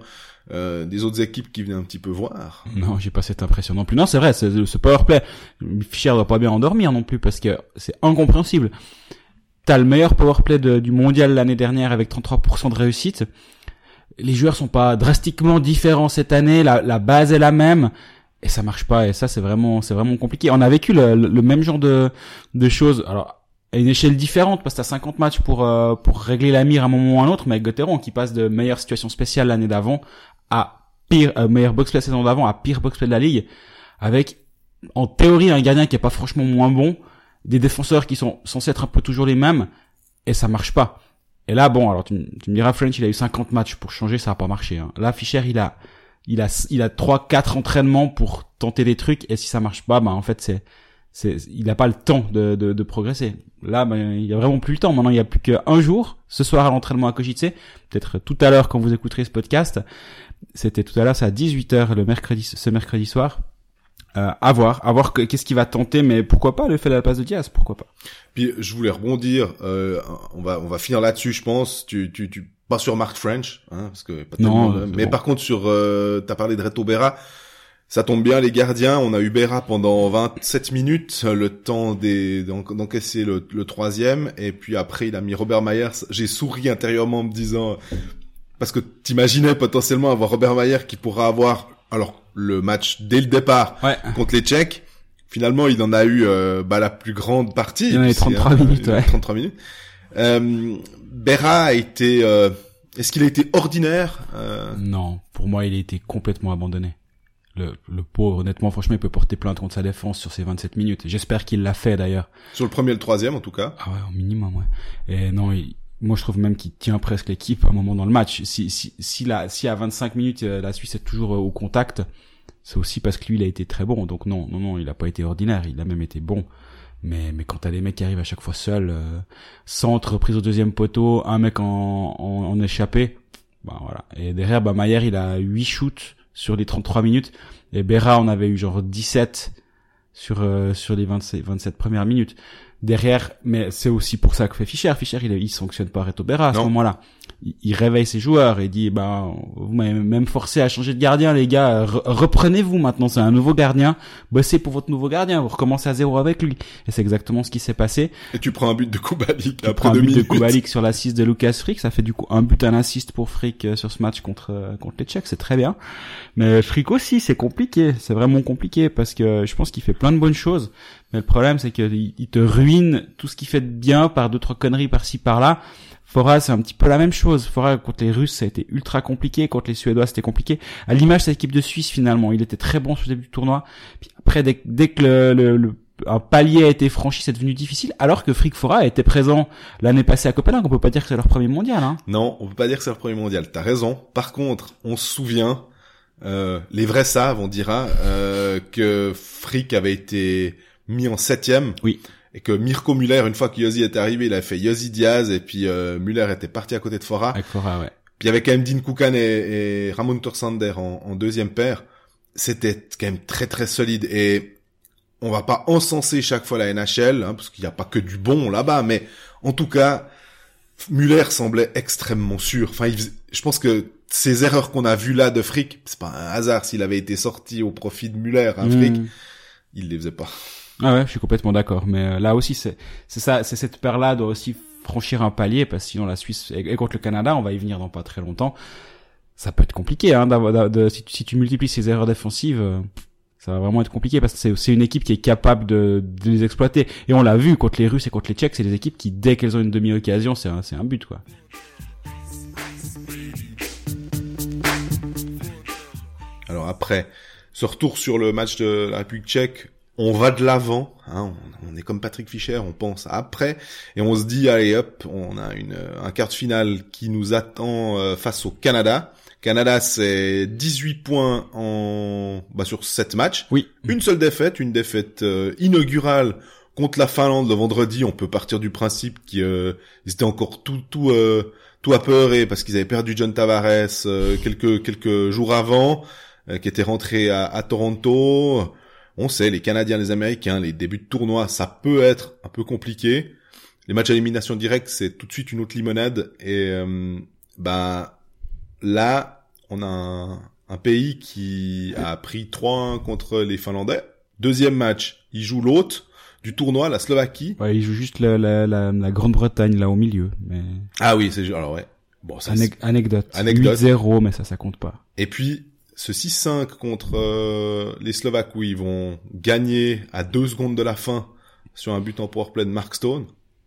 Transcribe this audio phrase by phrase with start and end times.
[0.51, 2.65] euh, des autres équipes qui venaient un petit peu voir.
[2.75, 3.96] Non, j'ai pas cette impression non plus.
[3.96, 5.22] Non, c'est vrai, ce, ce powerplay,
[5.89, 8.72] Fischer doit pas bien endormir non plus parce que c'est incompréhensible.
[9.65, 13.25] T'as le meilleur powerplay de- du mondial l'année dernière avec 33% de réussite.
[14.18, 16.63] Les joueurs sont pas drastiquement différents cette année.
[16.63, 17.91] La, la base est la même
[18.41, 19.08] et ça marche pas.
[19.08, 20.50] Et ça, c'est vraiment, c'est vraiment compliqué.
[20.51, 22.10] On a vécu le, le- le même genre de,
[22.56, 23.03] de choses.
[23.08, 23.36] Alors
[23.72, 26.82] à une échelle différente parce que t'as 50 matchs pour euh, pour régler la mire
[26.82, 27.44] à un moment ou à un autre.
[27.48, 30.01] Mais avec Gauthieron qui passe de meilleure situation spéciale l'année d'avant
[30.50, 33.48] à pire euh, meilleur box-play saison d'avant à pire box-play de la ligue
[34.00, 34.38] avec
[34.96, 36.98] en théorie un gardien qui est pas franchement moins bon
[37.46, 39.68] des défenseurs qui sont censés être un peu toujours les mêmes
[40.25, 41.00] et ça marche pas
[41.48, 43.91] et là bon alors tu, tu me diras French il a eu 50 matchs pour
[43.91, 44.91] changer ça a pas marché hein.
[44.98, 45.77] là Fischer il a
[46.27, 49.82] il a il a trois quatre entraînements pour tenter des trucs et si ça marche
[49.84, 50.63] pas bah en fait c'est
[51.23, 54.59] il a pas le temps de, de, de progresser là ben il y a vraiment
[54.59, 57.13] plus le temps maintenant il y a plus qu'un jour ce soir à l'entraînement à
[57.13, 57.41] Kojice
[57.89, 59.79] peut-être tout à l'heure quand vous écouterez ce podcast
[60.55, 63.39] c'était tout à l'heure, c'est à 18h le mercredi, ce mercredi soir.
[64.15, 66.89] Euh, à voir, à voir que- qu'est-ce qu'il va tenter, mais pourquoi pas le fait
[66.89, 67.85] de la place de Diaz, pourquoi pas.
[68.33, 69.53] Puis je voulais rebondir.
[69.61, 70.01] Euh,
[70.33, 71.85] on va on va finir là-dessus, je pense.
[71.85, 75.11] Tu tu tu pas sur Mark French, hein, parce que pas Non, c'est mais bon.
[75.11, 77.17] par contre sur euh, t'as parlé de Reto Berra.
[77.91, 79.00] Ça tombe bien, les gardiens.
[79.00, 84.77] On a eu Berra pendant 27 minutes, le temps d'encaisser le, le troisième, et puis
[84.77, 86.05] après il a mis Robert Myers.
[86.12, 87.77] J'ai souri intérieurement en me disant
[88.60, 93.27] parce que t'imaginais potentiellement avoir Robert Mayer qui pourra avoir alors le match dès le
[93.27, 93.98] départ Ouais.
[94.15, 94.84] contre les Tchèques.
[95.27, 97.89] Finalement, il en a eu euh, bah, la plus grande partie.
[97.89, 99.01] Il en a eu puisqu'il 33 minutes, ouais.
[99.03, 99.53] 33 minutes.
[100.17, 100.75] Euh,
[101.12, 102.24] Berra a été...
[102.24, 102.50] euh,
[102.98, 106.93] Est-ce qu'il a été ordinaire euh, Non, pour moi, il a été complètement abandonné.
[107.59, 110.77] Le, le pauvre, honnêtement, franchement, il peut porter plainte contre sa défense sur ces 27
[110.77, 111.01] minutes.
[111.05, 112.29] J'espère qu'il l'a fait, d'ailleurs.
[112.53, 113.75] Sur le premier et le troisième, en tout cas.
[113.79, 114.65] Ah ouais, au minimum, ouais.
[115.13, 118.05] Et non, il- moi, je trouve même qu'il tient presque l'équipe à un moment dans
[118.05, 118.41] le match.
[118.43, 121.51] Si, si, si, la, si à 25 minutes, euh, la Suisse est toujours euh, au
[121.51, 122.01] contact,
[122.63, 124.05] c'est aussi parce que lui, il a été très bon.
[124.05, 125.63] Donc non, non, non, il a pas été ordinaire.
[125.67, 126.45] Il a même été bon.
[127.03, 129.19] Mais, mais quand t'as des mecs qui arrivent à chaque fois seuls, euh,
[129.65, 133.17] centre, prise au deuxième poteau, un mec en, en, en échappé,
[133.65, 134.05] bah voilà.
[134.15, 137.34] Et derrière, bah Maillère, il a 8 shoots sur les 33 minutes.
[137.74, 139.51] Et Berra, on avait eu genre 17
[140.13, 142.38] sur euh, sur les 27, 27 premières minutes.
[142.81, 144.93] Derrière, mais c'est aussi pour ça que fait Fischer.
[144.98, 147.01] Fischer, il, il sanctionne pas Reto Berra à ce moment-là.
[147.41, 151.34] Il, réveille ses joueurs et dit bah vous m'avez même forcé à changer de gardien
[151.34, 151.86] les gars.
[151.86, 153.96] Reprenez-vous maintenant c'est un nouveau gardien.
[154.31, 156.58] Bossez pour votre nouveau gardien vous recommencez à zéro avec lui.
[156.88, 158.12] Et c'est exactement ce qui s'est passé.
[158.34, 161.15] Et tu prends un but de Kubalik après prends un but de Kubalik sur l'assist
[161.15, 161.79] de Lucas Frick.
[161.79, 164.51] Ça fait du coup un but à l'assist pour Frick euh, sur ce match contre
[164.51, 165.27] euh, contre les Tchèques.
[165.27, 165.75] C'est très bien.
[166.36, 167.93] Mais Frick aussi c'est compliqué.
[168.00, 170.72] C'est vraiment compliqué parce que je pense qu'il fait plein de bonnes choses.
[171.13, 174.39] Mais le problème c'est qu'il te ruine tout ce qu'il fait de bien par deux
[174.39, 175.62] trois conneries par-ci par-là
[176.09, 177.45] Fora, c'est un petit peu la même chose.
[177.45, 179.47] Fora, contre les Russes, ça a été ultra compliqué.
[179.47, 180.59] Contre les Suédois, c'était compliqué.
[180.87, 183.27] À l'image de cette équipe de Suisse, finalement, il était très bon sur le début
[183.27, 183.63] du tournoi.
[184.01, 185.75] Puis après, dès, dès que le, le,
[186.07, 187.93] un palier a été franchi, c'est devenu difficile.
[187.99, 189.49] Alors que Frick Fora était présent
[189.81, 190.65] l'année passée à Copenhague.
[190.65, 191.83] On peut pas dire que c'est leur premier mondial.
[191.83, 191.97] Hein.
[192.07, 193.51] Non, on peut pas dire que c'est leur premier mondial.
[193.51, 193.95] T'as raison.
[194.15, 195.63] Par contre, on se souvient,
[196.25, 200.55] euh, les vrais savent, on dira, euh, que Frick avait été
[200.87, 201.75] mis en septième.
[201.83, 201.99] Oui
[202.33, 205.31] et que Mirko Muller, une fois que Yossi est arrivé, il a fait Yossi Diaz
[205.31, 207.31] et puis euh, Muller était parti à côté de Fora.
[207.31, 207.91] Avec Fora, ouais.
[208.19, 211.50] Puis il y avait quand même Dean Koukan et, et Ramon Torsander en, en deuxième
[211.50, 211.83] paire.
[212.36, 214.57] C'était quand même très très solide et
[215.21, 218.00] on va pas encenser chaque fois la NHL hein, parce qu'il n'y a pas que
[218.00, 219.07] du bon là-bas, mais
[219.41, 220.09] en tout cas,
[220.89, 222.69] Muller semblait extrêmement sûr.
[222.69, 222.89] Enfin,
[223.31, 226.65] je pense que ces erreurs qu'on a vues là de Frick, c'est pas un hasard
[226.65, 229.07] s'il avait été sorti au profit de Muller, hein, Frick, hmm.
[229.74, 230.29] il les faisait pas.
[230.81, 231.86] Ah ouais, je suis complètement d'accord.
[231.86, 235.83] Mais euh, là aussi, c'est ça, c'est cette paire-là doit aussi franchir un palier parce
[235.83, 238.21] que sinon la Suisse et, contre le Canada, on va y venir dans pas très
[238.21, 238.53] longtemps.
[239.36, 242.79] Ça peut être compliqué, hein, d'avoir, de, si, si, tu multiplies ces erreurs défensives, euh,
[243.38, 246.29] ça va vraiment être compliqué parce que c'est une équipe qui est capable de, de
[246.29, 246.88] les exploiter.
[247.07, 249.12] Et on l'a vu contre les Russes et contre les Tchèques, c'est des équipes qui
[249.12, 251.21] dès qu'elles ont une demi-occasion, c'est un, un but quoi.
[256.50, 257.07] Alors après,
[257.53, 259.69] ce retour sur le match de la République tchèque,
[260.00, 261.34] on va de l'avant, hein,
[261.70, 263.58] on, est comme Patrick Fischer, on pense après,
[263.98, 267.34] et on se dit, allez hop, on a une, un quart de finale qui nous
[267.34, 269.13] attend euh, face au Canada.
[269.41, 273.46] Canada, c'est 18 points en bah, sur 7 matchs.
[273.51, 273.68] Oui.
[273.89, 276.36] Une seule défaite, une défaite euh, inaugurale
[276.75, 278.05] contre la Finlande le vendredi.
[278.05, 279.74] On peut partir du principe qu'ils euh,
[280.07, 284.03] étaient encore tout tout euh, tout apeurés parce qu'ils avaient perdu John Tavares
[284.44, 286.03] quelques quelques jours avant,
[286.62, 288.74] qui était rentré à, à Toronto
[289.20, 292.64] on sait, les Canadiens, les Américains, les débuts de tournoi, ça peut être un peu
[292.64, 293.36] compliqué.
[293.90, 296.32] Les matchs à élimination directe, c'est tout de suite une autre limonade.
[296.40, 297.20] Et euh,
[297.58, 298.22] bah
[298.82, 304.01] là, on a un, pays qui a pris 3-1 contre les Finlandais.
[304.40, 306.08] Deuxième match, il joue l'autre
[306.42, 307.58] du tournoi, la Slovaquie.
[307.60, 310.32] Ouais, il joue juste la, la, la, Grande-Bretagne là au milieu.
[310.48, 310.62] Mais...
[311.01, 311.86] Ah oui, c'est alors ouais.
[312.24, 313.27] Bon, ça, anecdote.
[313.34, 313.77] Anecdote.
[313.77, 315.03] 8-0, mais ça, ça compte pas.
[315.18, 315.66] Et puis,
[316.00, 320.96] ce 6-5 contre euh, les Slovaques où ils vont gagner à deux secondes de la
[320.96, 321.27] fin
[321.75, 323.25] sur un but en powerplay de Mark Stone.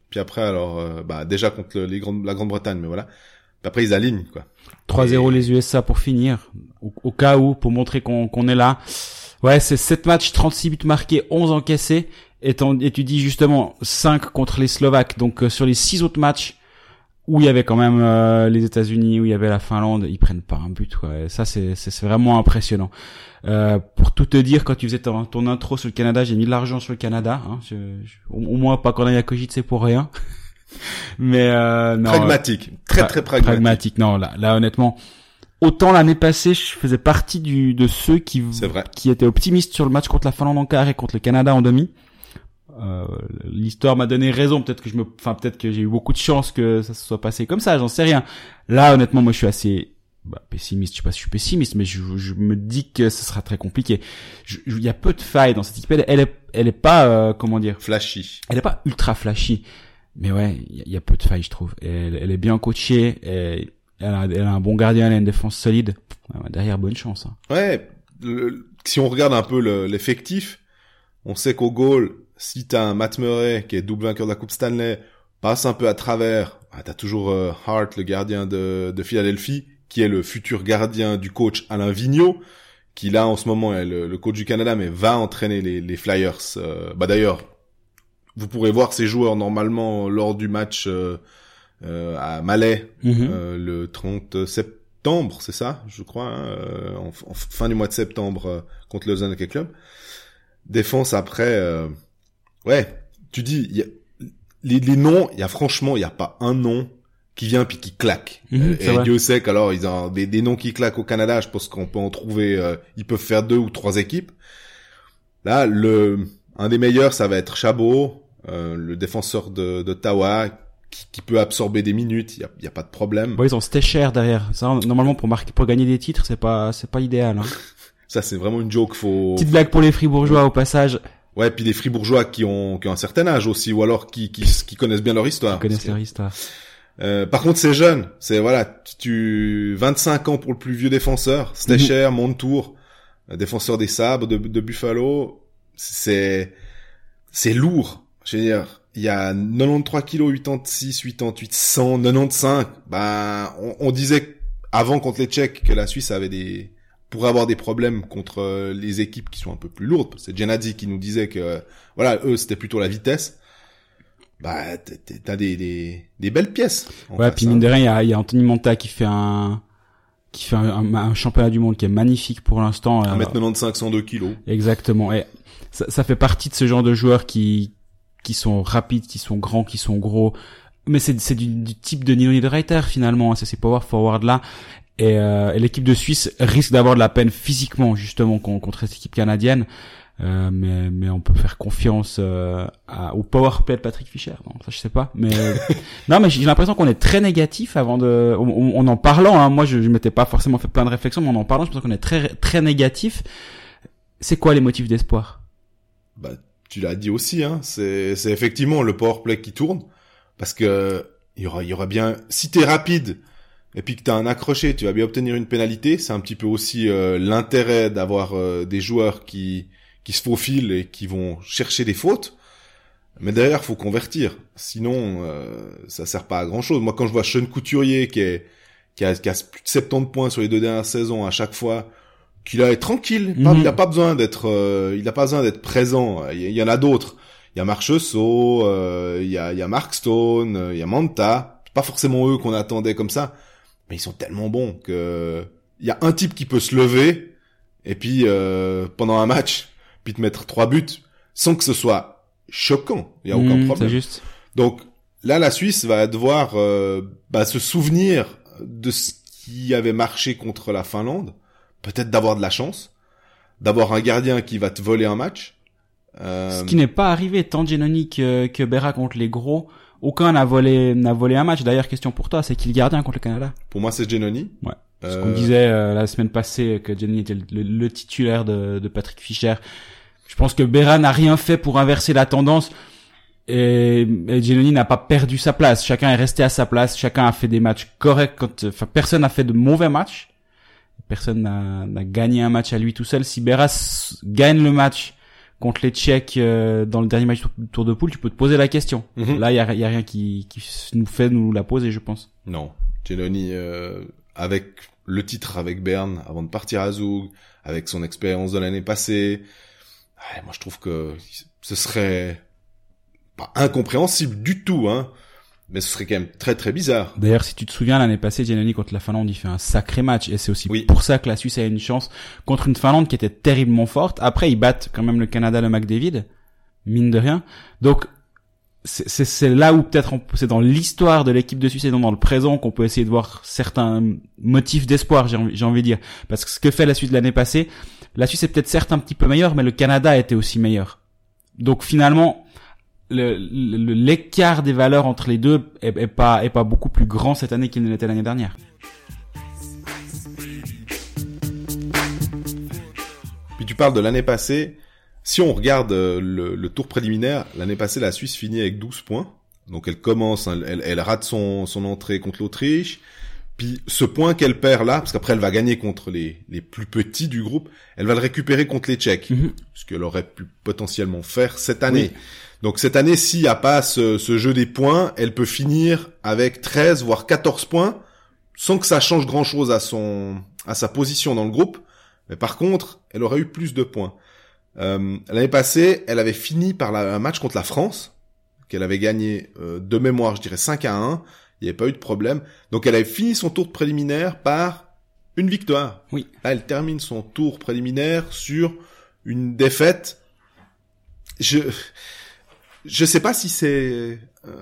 [0.09, 3.03] Puis après, alors, euh, bah, déjà contre les grandes, la Grande-Bretagne, mais voilà.
[3.03, 4.47] Puis après, ils alignent, quoi.
[4.89, 6.51] 3-0 les USA pour finir.
[7.03, 8.79] Au, cas où, pour montrer qu'on est là.
[9.43, 12.09] Ouais, c'est 7 matchs, 36 buts marqués, 11 encaissés.
[12.41, 15.19] Et, et tu dis justement 5 contre les Slovaques.
[15.19, 16.57] Donc, euh, sur les 6 autres matchs,
[17.29, 20.07] où il y avait quand même euh, les États-Unis, où il y avait la Finlande,
[20.09, 20.97] ils prennent pas un but.
[20.97, 21.29] Quoi.
[21.29, 22.91] ça, c'est, c'est, vraiment impressionnant.
[23.45, 26.35] Euh, pour tout te dire, quand tu faisais ton, ton intro sur le Canada, j'ai
[26.35, 27.41] mis de l'argent sur le Canada.
[27.49, 27.61] Hein,
[28.31, 30.11] au, moins, pas qu'on aille à Cogite, c'est pour rien.
[31.19, 33.45] Mais euh, non, pragmatique, très très pragmatique.
[33.45, 33.99] Pragmatique.
[33.99, 34.97] Non, là, là, honnêtement,
[35.61, 38.43] autant l'année passée, je faisais partie du de ceux qui
[38.97, 41.55] qui étaient optimistes sur le match contre la Finlande en quart et contre le Canada
[41.55, 41.91] en demi.
[42.81, 43.07] Euh,
[43.45, 44.63] l'histoire m'a donné raison.
[44.63, 47.05] Peut-être que je me, enfin peut-être que j'ai eu beaucoup de chance que ça se
[47.05, 47.79] soit passé comme ça.
[47.79, 48.25] J'en sais rien.
[48.69, 49.93] Là, honnêtement, moi, je suis assez
[50.25, 50.95] bah, pessimiste.
[50.95, 53.43] Je sais pas si je suis pessimiste, mais je, je me dis que ce sera
[53.43, 54.01] très compliqué.
[54.67, 55.93] Il y a peu de failles dans cette équipe.
[56.07, 58.41] Elle, est, elle est pas, euh, comment dire, flashy.
[58.49, 59.65] Elle est pas ultra flashy,
[60.17, 61.75] mais ouais, il y, a peu de failles, je trouve.
[61.83, 63.19] Elle, elle est bien coachée.
[63.23, 65.95] Elle, elle, a, elle, a, un bon gardien, elle a une défense solide.
[66.51, 67.27] derrière, bonne chance.
[67.27, 67.37] Hein.
[67.51, 67.91] Ouais.
[68.85, 70.61] si on regarde un peu l'effectif,
[71.25, 74.37] on sait qu'au goal, si t'as un Matt Murray qui est double vainqueur de la
[74.37, 75.01] Coupe Stanley,
[75.41, 79.69] passe un peu à travers, ah, t'as toujours euh, Hart, le gardien de, de Philadelphie,
[79.89, 82.41] qui est le futur gardien du coach Alain Vigneault,
[82.97, 85.97] qui là en ce moment est le, coach du Canada, mais va entraîner les, les
[85.97, 86.41] Flyers.
[86.57, 87.45] Euh, bah d'ailleurs,
[88.35, 91.19] vous pourrez voir ces joueurs normalement lors du match euh,
[92.19, 93.57] à Malais mhm.
[93.57, 99.07] le 30 septembre, c'est ça, je crois, hein, en, fin du mois de septembre contre
[99.07, 99.69] le Hockey Club.
[100.67, 101.89] Défense après
[102.65, 103.85] Ouais, tu dis, y a,
[104.63, 106.89] les, les, noms, il y a franchement, il y a pas un nom
[107.35, 108.43] qui vient puis qui claque.
[108.51, 111.41] Mhm, euh, et Dieu sait qu'alors ils ont des, des, noms qui claquent au Canada,
[111.41, 114.33] je pense qu'on peut en trouver, euh, ils peuvent faire deux ou trois équipes.
[115.45, 120.49] Là, le un des meilleurs, ça va être Chabot, euh, le défenseur de d'Ottawa,
[120.91, 123.35] qui, qui peut absorber des minutes, il y a, y a pas de problème.
[123.35, 124.51] Bon, ils ont Stecher derrière.
[124.53, 127.39] Ça, normalement, pour marquer, pour gagner des titres, c'est pas, c'est pas idéal.
[127.39, 127.47] Hein.
[128.09, 128.93] Ça, c'est vraiment une joke.
[128.93, 129.37] Faut.
[129.37, 131.01] Petite blague pour les Fribourgeois au passage.
[131.37, 134.31] Ouais, puis des Fribourgeois qui ont, qui ont un certain âge aussi, ou alors qui,
[134.31, 135.57] qui, qui connaissent bien leur histoire.
[135.57, 136.33] Ils connaissent leur histoire.
[137.01, 138.09] Euh, par contre, c'est jeune.
[138.21, 138.67] C'est voilà,
[138.99, 141.53] tu 25 ans pour le plus vieux défenseur.
[141.57, 142.15] Stecher, Mhm.
[142.17, 142.75] Montour,
[143.31, 145.43] euh, défenseur des Sabres de, de Buffalo.
[145.75, 146.53] C'est
[147.31, 148.05] c'est lourd.
[148.27, 152.67] Je veux dire, il y a 93 kilos, 86, 88, 100, 95.
[152.89, 154.37] Ben, on, on disait
[154.71, 156.73] avant contre les Tchèques que la Suisse avait des
[157.13, 160.15] pourrait avoir des problèmes contre euh, les équipes qui sont un peu plus lourdes.
[160.19, 161.63] C'est Genadzi qui nous disait que
[161.97, 163.39] voilà, eux c'était plutôt la vitesse.
[164.41, 166.89] Bah, t'as des, des, des belles pièces.
[167.11, 167.51] Ouais, face, puis hein.
[167.51, 169.63] mine de rien, il y a, y a Anthony Monta qui fait un,
[170.33, 173.05] qui fait un, un- un championnat du monde qui est magnifique pour l'instant.
[173.05, 174.33] Euh, 1m95, 102 kilos.
[174.49, 175.13] Exactement.
[175.13, 175.27] Et
[175.71, 177.75] ça, ça fait partie de ce genre de joueurs qui,
[178.25, 180.33] qui sont rapides, qui sont grands, qui sont gros.
[180.89, 183.37] Mais c'est, c'est du, du type de Nino Niederreiter finalement.
[183.37, 184.41] C'est ces power forward là.
[184.99, 188.81] Et, euh, et l'équipe de Suisse risque d'avoir de la peine physiquement justement con- contre
[188.81, 189.67] cette équipe canadienne.
[190.21, 194.35] Euh, mais, mais on peut faire confiance euh, à, au power play de Patrick Fischer.
[194.47, 195.11] Non, ça je sais pas.
[195.15, 195.31] Mais
[196.09, 198.37] non, mais j'ai l'impression qu'on est très négatif avant de.
[198.39, 200.91] On, on- on en parlant, hein, moi je, je m'étais pas forcément fait plein de
[200.91, 203.23] réflexions, mais en en parlant, je pense qu'on est très très négatif.
[204.21, 205.41] C'est quoi les motifs d'espoir?
[206.19, 206.31] Bah,
[206.69, 207.59] tu l'as dit aussi, hein.
[207.63, 209.83] C'est, c'est effectivement le power play qui tourne.
[210.39, 213.19] Parce que, il y aura, il y aura bien, si t'es rapide,
[213.75, 215.99] et puis que t'as un accroché, tu vas bien obtenir une pénalité.
[215.99, 219.69] C'est un petit peu aussi euh, l'intérêt d'avoir euh, des joueurs qui,
[220.05, 222.37] qui se faufilent et qui vont chercher des fautes.
[223.21, 224.37] Mais derrière, faut convertir.
[224.57, 226.81] Sinon, euh, ça sert pas à grand chose.
[226.81, 228.47] Moi, quand je vois Sean Couturier qui est,
[228.97, 231.55] qui a, qui a plus de 70 points sur les deux dernières saisons à chaque
[231.55, 231.89] fois,
[232.45, 233.35] qu'il est tranquille.
[233.37, 233.59] Mhm.
[233.59, 236.23] Il a pas besoin d'être, euh, il a pas besoin d'être présent.
[236.33, 237.17] Il y, en a d'autres.
[237.55, 240.79] Il y a Marcheseau, euh, il y a, il y a Mark Stone, euh, il
[240.79, 241.63] y a Manta.
[241.75, 243.35] Pas forcément eux qu'on attendait comme ça,
[243.93, 245.45] mais ils sont tellement bons que
[245.79, 247.35] il y a un type qui peut se lever
[247.85, 249.69] et puis euh, pendant un match,
[250.03, 250.87] puis te mettre trois buts
[251.35, 253.13] sans que ce soit choquant.
[253.23, 253.91] Il y a aucun Mmh, problème.
[253.91, 254.23] Juste.
[254.57, 254.81] Donc
[255.23, 259.13] là, la Suisse va devoir euh, bah, se souvenir de ce
[259.45, 261.35] qui avait marché contre la Finlande,
[261.83, 262.95] peut-être d'avoir de la chance,
[263.61, 265.59] d'avoir un gardien qui va te voler un match.
[266.19, 269.69] Euh, Ce qui n'est pas arrivé tant Genoni que, que Berra contre les gros.
[270.03, 271.63] Aucun n'a volé n'a volé un match.
[271.63, 273.55] D'ailleurs, question pour toi, c'est qui le gardien contre le Canada?
[273.71, 274.51] Pour moi, c'est Genoni.
[274.63, 274.75] Ouais.
[275.05, 278.79] Euh, qu'on disait euh, la semaine passée que Genoni était le, le- le titulaire de,
[278.79, 279.55] de Patrick Fischer.
[280.29, 282.71] Je pense que Berra n'a rien fait pour inverser la tendance.
[283.49, 285.85] Et, et Genoni n'a pas perdu sa place.
[285.85, 286.97] Chacun est resté à sa place.
[286.97, 288.35] Chacun a fait des matchs corrects.
[288.37, 290.29] Quand, enfin, personne n'a fait de mauvais matchs.
[291.09, 293.25] Personne n'a gagné un match à lui tout seul.
[293.25, 293.67] Si Berra
[294.25, 295.15] gagne le match
[295.63, 298.57] contre les Tchèques euh, dans le dernier match tour de poule, tu peux te poser
[298.57, 299.05] la question.
[299.17, 299.39] Mhm.
[299.39, 300.61] Là, il y a, y a rien qui, qui
[300.95, 302.35] nous fait nous la poser, je pense.
[302.47, 302.73] Non,
[303.09, 304.03] Genoni euh,
[304.35, 304.65] avec
[305.07, 307.31] le titre avec Berne avant de partir à Zug,
[307.63, 309.43] avec son expérience de l'année passée.
[310.19, 311.15] ouais, moi, je trouve que
[311.61, 312.43] ce serait
[313.37, 315.13] pas incompréhensible du tout, hein,
[315.73, 317.15] mais ce serait quand même très très bizarre.
[317.17, 320.03] D'ailleurs, si tu te souviens, l'année passée, Giannini contre la Finlande, il fait un sacré
[320.03, 320.29] match.
[320.29, 320.83] Et c'est aussi Oui.
[320.83, 322.11] pour ça que la Suisse a une chance
[322.45, 324.19] contre une Finlande qui était terriblement forte.
[324.21, 326.25] Après, ils battent quand même le Canada, le McDavid.
[326.87, 327.43] Mine de rien.
[327.81, 328.07] Donc,
[328.85, 332.17] c'est- là où peut-être c'est dans l'histoire de l'équipe de Suisse et non dans le
[332.19, 334.03] présent qu'on peut essayer de voir certains
[334.41, 335.99] motifs d'espoir, j'ai envie, de dire.
[336.29, 337.69] Parce que ce que fait la Suisse de l'année passée,
[338.17, 340.99] la Suisse est peut-être certes un petit peu meilleure, mais le Canada était aussi meilleur.
[341.59, 342.45] Donc finalement,
[343.13, 347.07] le- le- l'écart des valeurs entre les deux est, est pas est pas beaucoup plus
[347.07, 348.57] grand cette année qu'il ne l'était l'année dernière.
[353.57, 354.77] Puis tu parles de l'année passée.
[355.25, 359.03] Si on regarde euh, le, le tour préliminaire, l'année passée, la Suisse finit avec 12
[359.03, 359.33] points.
[359.69, 363.01] Donc elle commence, hein, elle, elle rate son, son entrée contre l'Autriche.
[363.57, 366.87] Puis ce point qu'elle perd là, parce qu'après elle va gagner contre les, les plus
[366.87, 369.31] petits du groupe, elle va le récupérer contre les Tchèques.
[369.31, 369.53] Mhm.
[369.75, 372.11] Ce qu'elle aurait pu potentiellement faire cette année.
[372.63, 376.11] Donc cette année, s'il n'y a pas ce, ce jeu des points, elle peut finir
[376.23, 378.01] avec 13 voire 14 points
[378.57, 381.79] sans que ça change grand chose à son à sa position dans le groupe.
[382.29, 384.15] Mais par contre, elle aurait eu plus de points.
[384.79, 388.17] Euh, L'année passée, elle avait fini par la- un match contre la France,
[388.69, 391.23] qu'elle avait gagné euh, de mémoire, je dirais 5 à 1.
[391.61, 392.43] Il n'y avait pas eu de problème.
[392.71, 394.87] Donc elle avait fini son tour de préliminaire par
[395.37, 396.03] une victoire.
[396.13, 396.29] Oui.
[396.45, 398.73] Là, elle termine son tour préliminaire sur
[399.25, 400.21] une défaite.
[401.41, 401.59] Je
[402.85, 404.57] je sais pas si c'est euh,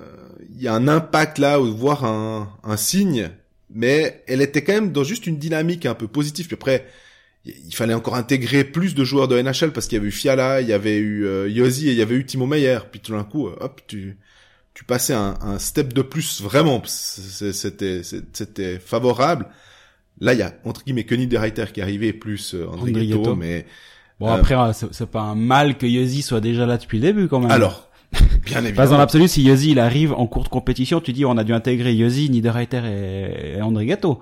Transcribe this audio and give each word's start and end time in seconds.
il 0.53 0.61
y 0.61 0.67
a 0.67 0.73
un 0.73 0.87
impact 0.87 1.37
là 1.39 1.59
ou 1.59 1.75
voir 1.75 2.05
un, 2.05 2.51
un 2.63 2.77
signe, 2.77 3.29
mais 3.73 4.23
elle 4.27 4.41
était 4.41 4.63
quand 4.63 4.73
même 4.73 4.91
dans 4.91 5.03
juste 5.03 5.27
une 5.27 5.37
dynamique 5.37 5.85
un 5.85 5.95
peu 5.95 6.07
positive. 6.07 6.47
Puis 6.47 6.55
après, 6.55 6.85
il 7.45 7.73
fallait 7.73 7.93
encore 7.93 8.15
intégrer 8.15 8.63
plus 8.63 8.93
de 8.93 9.03
joueurs 9.03 9.27
de 9.27 9.41
NHL 9.41 9.71
parce 9.71 9.87
qu'il 9.87 9.97
y 9.97 9.99
avait 9.99 10.09
eu 10.09 10.11
Fiala, 10.11 10.61
il 10.61 10.67
y 10.67 10.73
avait 10.73 10.97
eu 10.97 11.25
euh, 11.25 11.49
Yossi 11.49 11.87
et 11.87 11.91
il 11.91 11.97
y 11.97 12.01
avait 12.01 12.15
eu 12.15 12.25
Timo 12.25 12.45
Meyer. 12.45 12.79
Puis 12.91 12.99
tout 12.99 13.13
d'un 13.13 13.23
coup, 13.23 13.47
euh, 13.47 13.55
hop, 13.59 13.81
tu 13.87 14.17
tu 14.73 14.85
passais 14.85 15.13
un, 15.13 15.35
un 15.41 15.59
step 15.59 15.93
de 15.93 16.01
plus 16.01 16.41
vraiment. 16.41 16.81
C'était 16.85 18.01
c'était 18.03 18.79
favorable. 18.79 19.47
Là, 20.19 20.33
il 20.33 20.39
y 20.39 20.43
a 20.43 20.53
entre 20.65 20.83
guillemets 20.83 21.03
Kenny 21.03 21.27
de 21.27 21.37
Reiter 21.37 21.65
qui 21.73 21.79
est 21.79 21.83
arrivé 21.83 22.13
plus 22.13 22.53
euh, 22.53 22.67
André, 22.67 22.91
Ghetto, 22.91 23.35
mais 23.35 23.65
bon 24.19 24.27
après 24.27 24.55
euh, 24.55 24.71
c'est 24.73 25.09
pas 25.09 25.21
un 25.21 25.35
mal 25.35 25.77
que 25.77 25.87
Yossi 25.87 26.21
soit 26.21 26.41
déjà 26.41 26.65
là 26.65 26.77
depuis 26.77 26.99
le 26.99 27.07
début 27.07 27.27
quand 27.27 27.39
même. 27.39 27.51
Alors 27.51 27.90
Bien 28.11 28.59
évidemment. 28.59 28.75
Pas 28.75 28.87
dans 28.87 28.97
l'absolu, 28.97 29.27
si 29.27 29.43
Yossi 29.43 29.71
il 29.71 29.79
arrive 29.79 30.13
en 30.13 30.27
cours 30.27 30.43
de 30.43 30.49
compétition, 30.49 30.99
tu 30.99 31.13
dis 31.13 31.25
on 31.25 31.37
a 31.37 31.43
dû 31.43 31.53
intégrer 31.53 31.93
Yossi, 31.95 32.29
Niederreiter 32.29 32.81
et, 32.85 33.57
et 33.57 33.61
André 33.61 33.85
Gatto. 33.85 34.19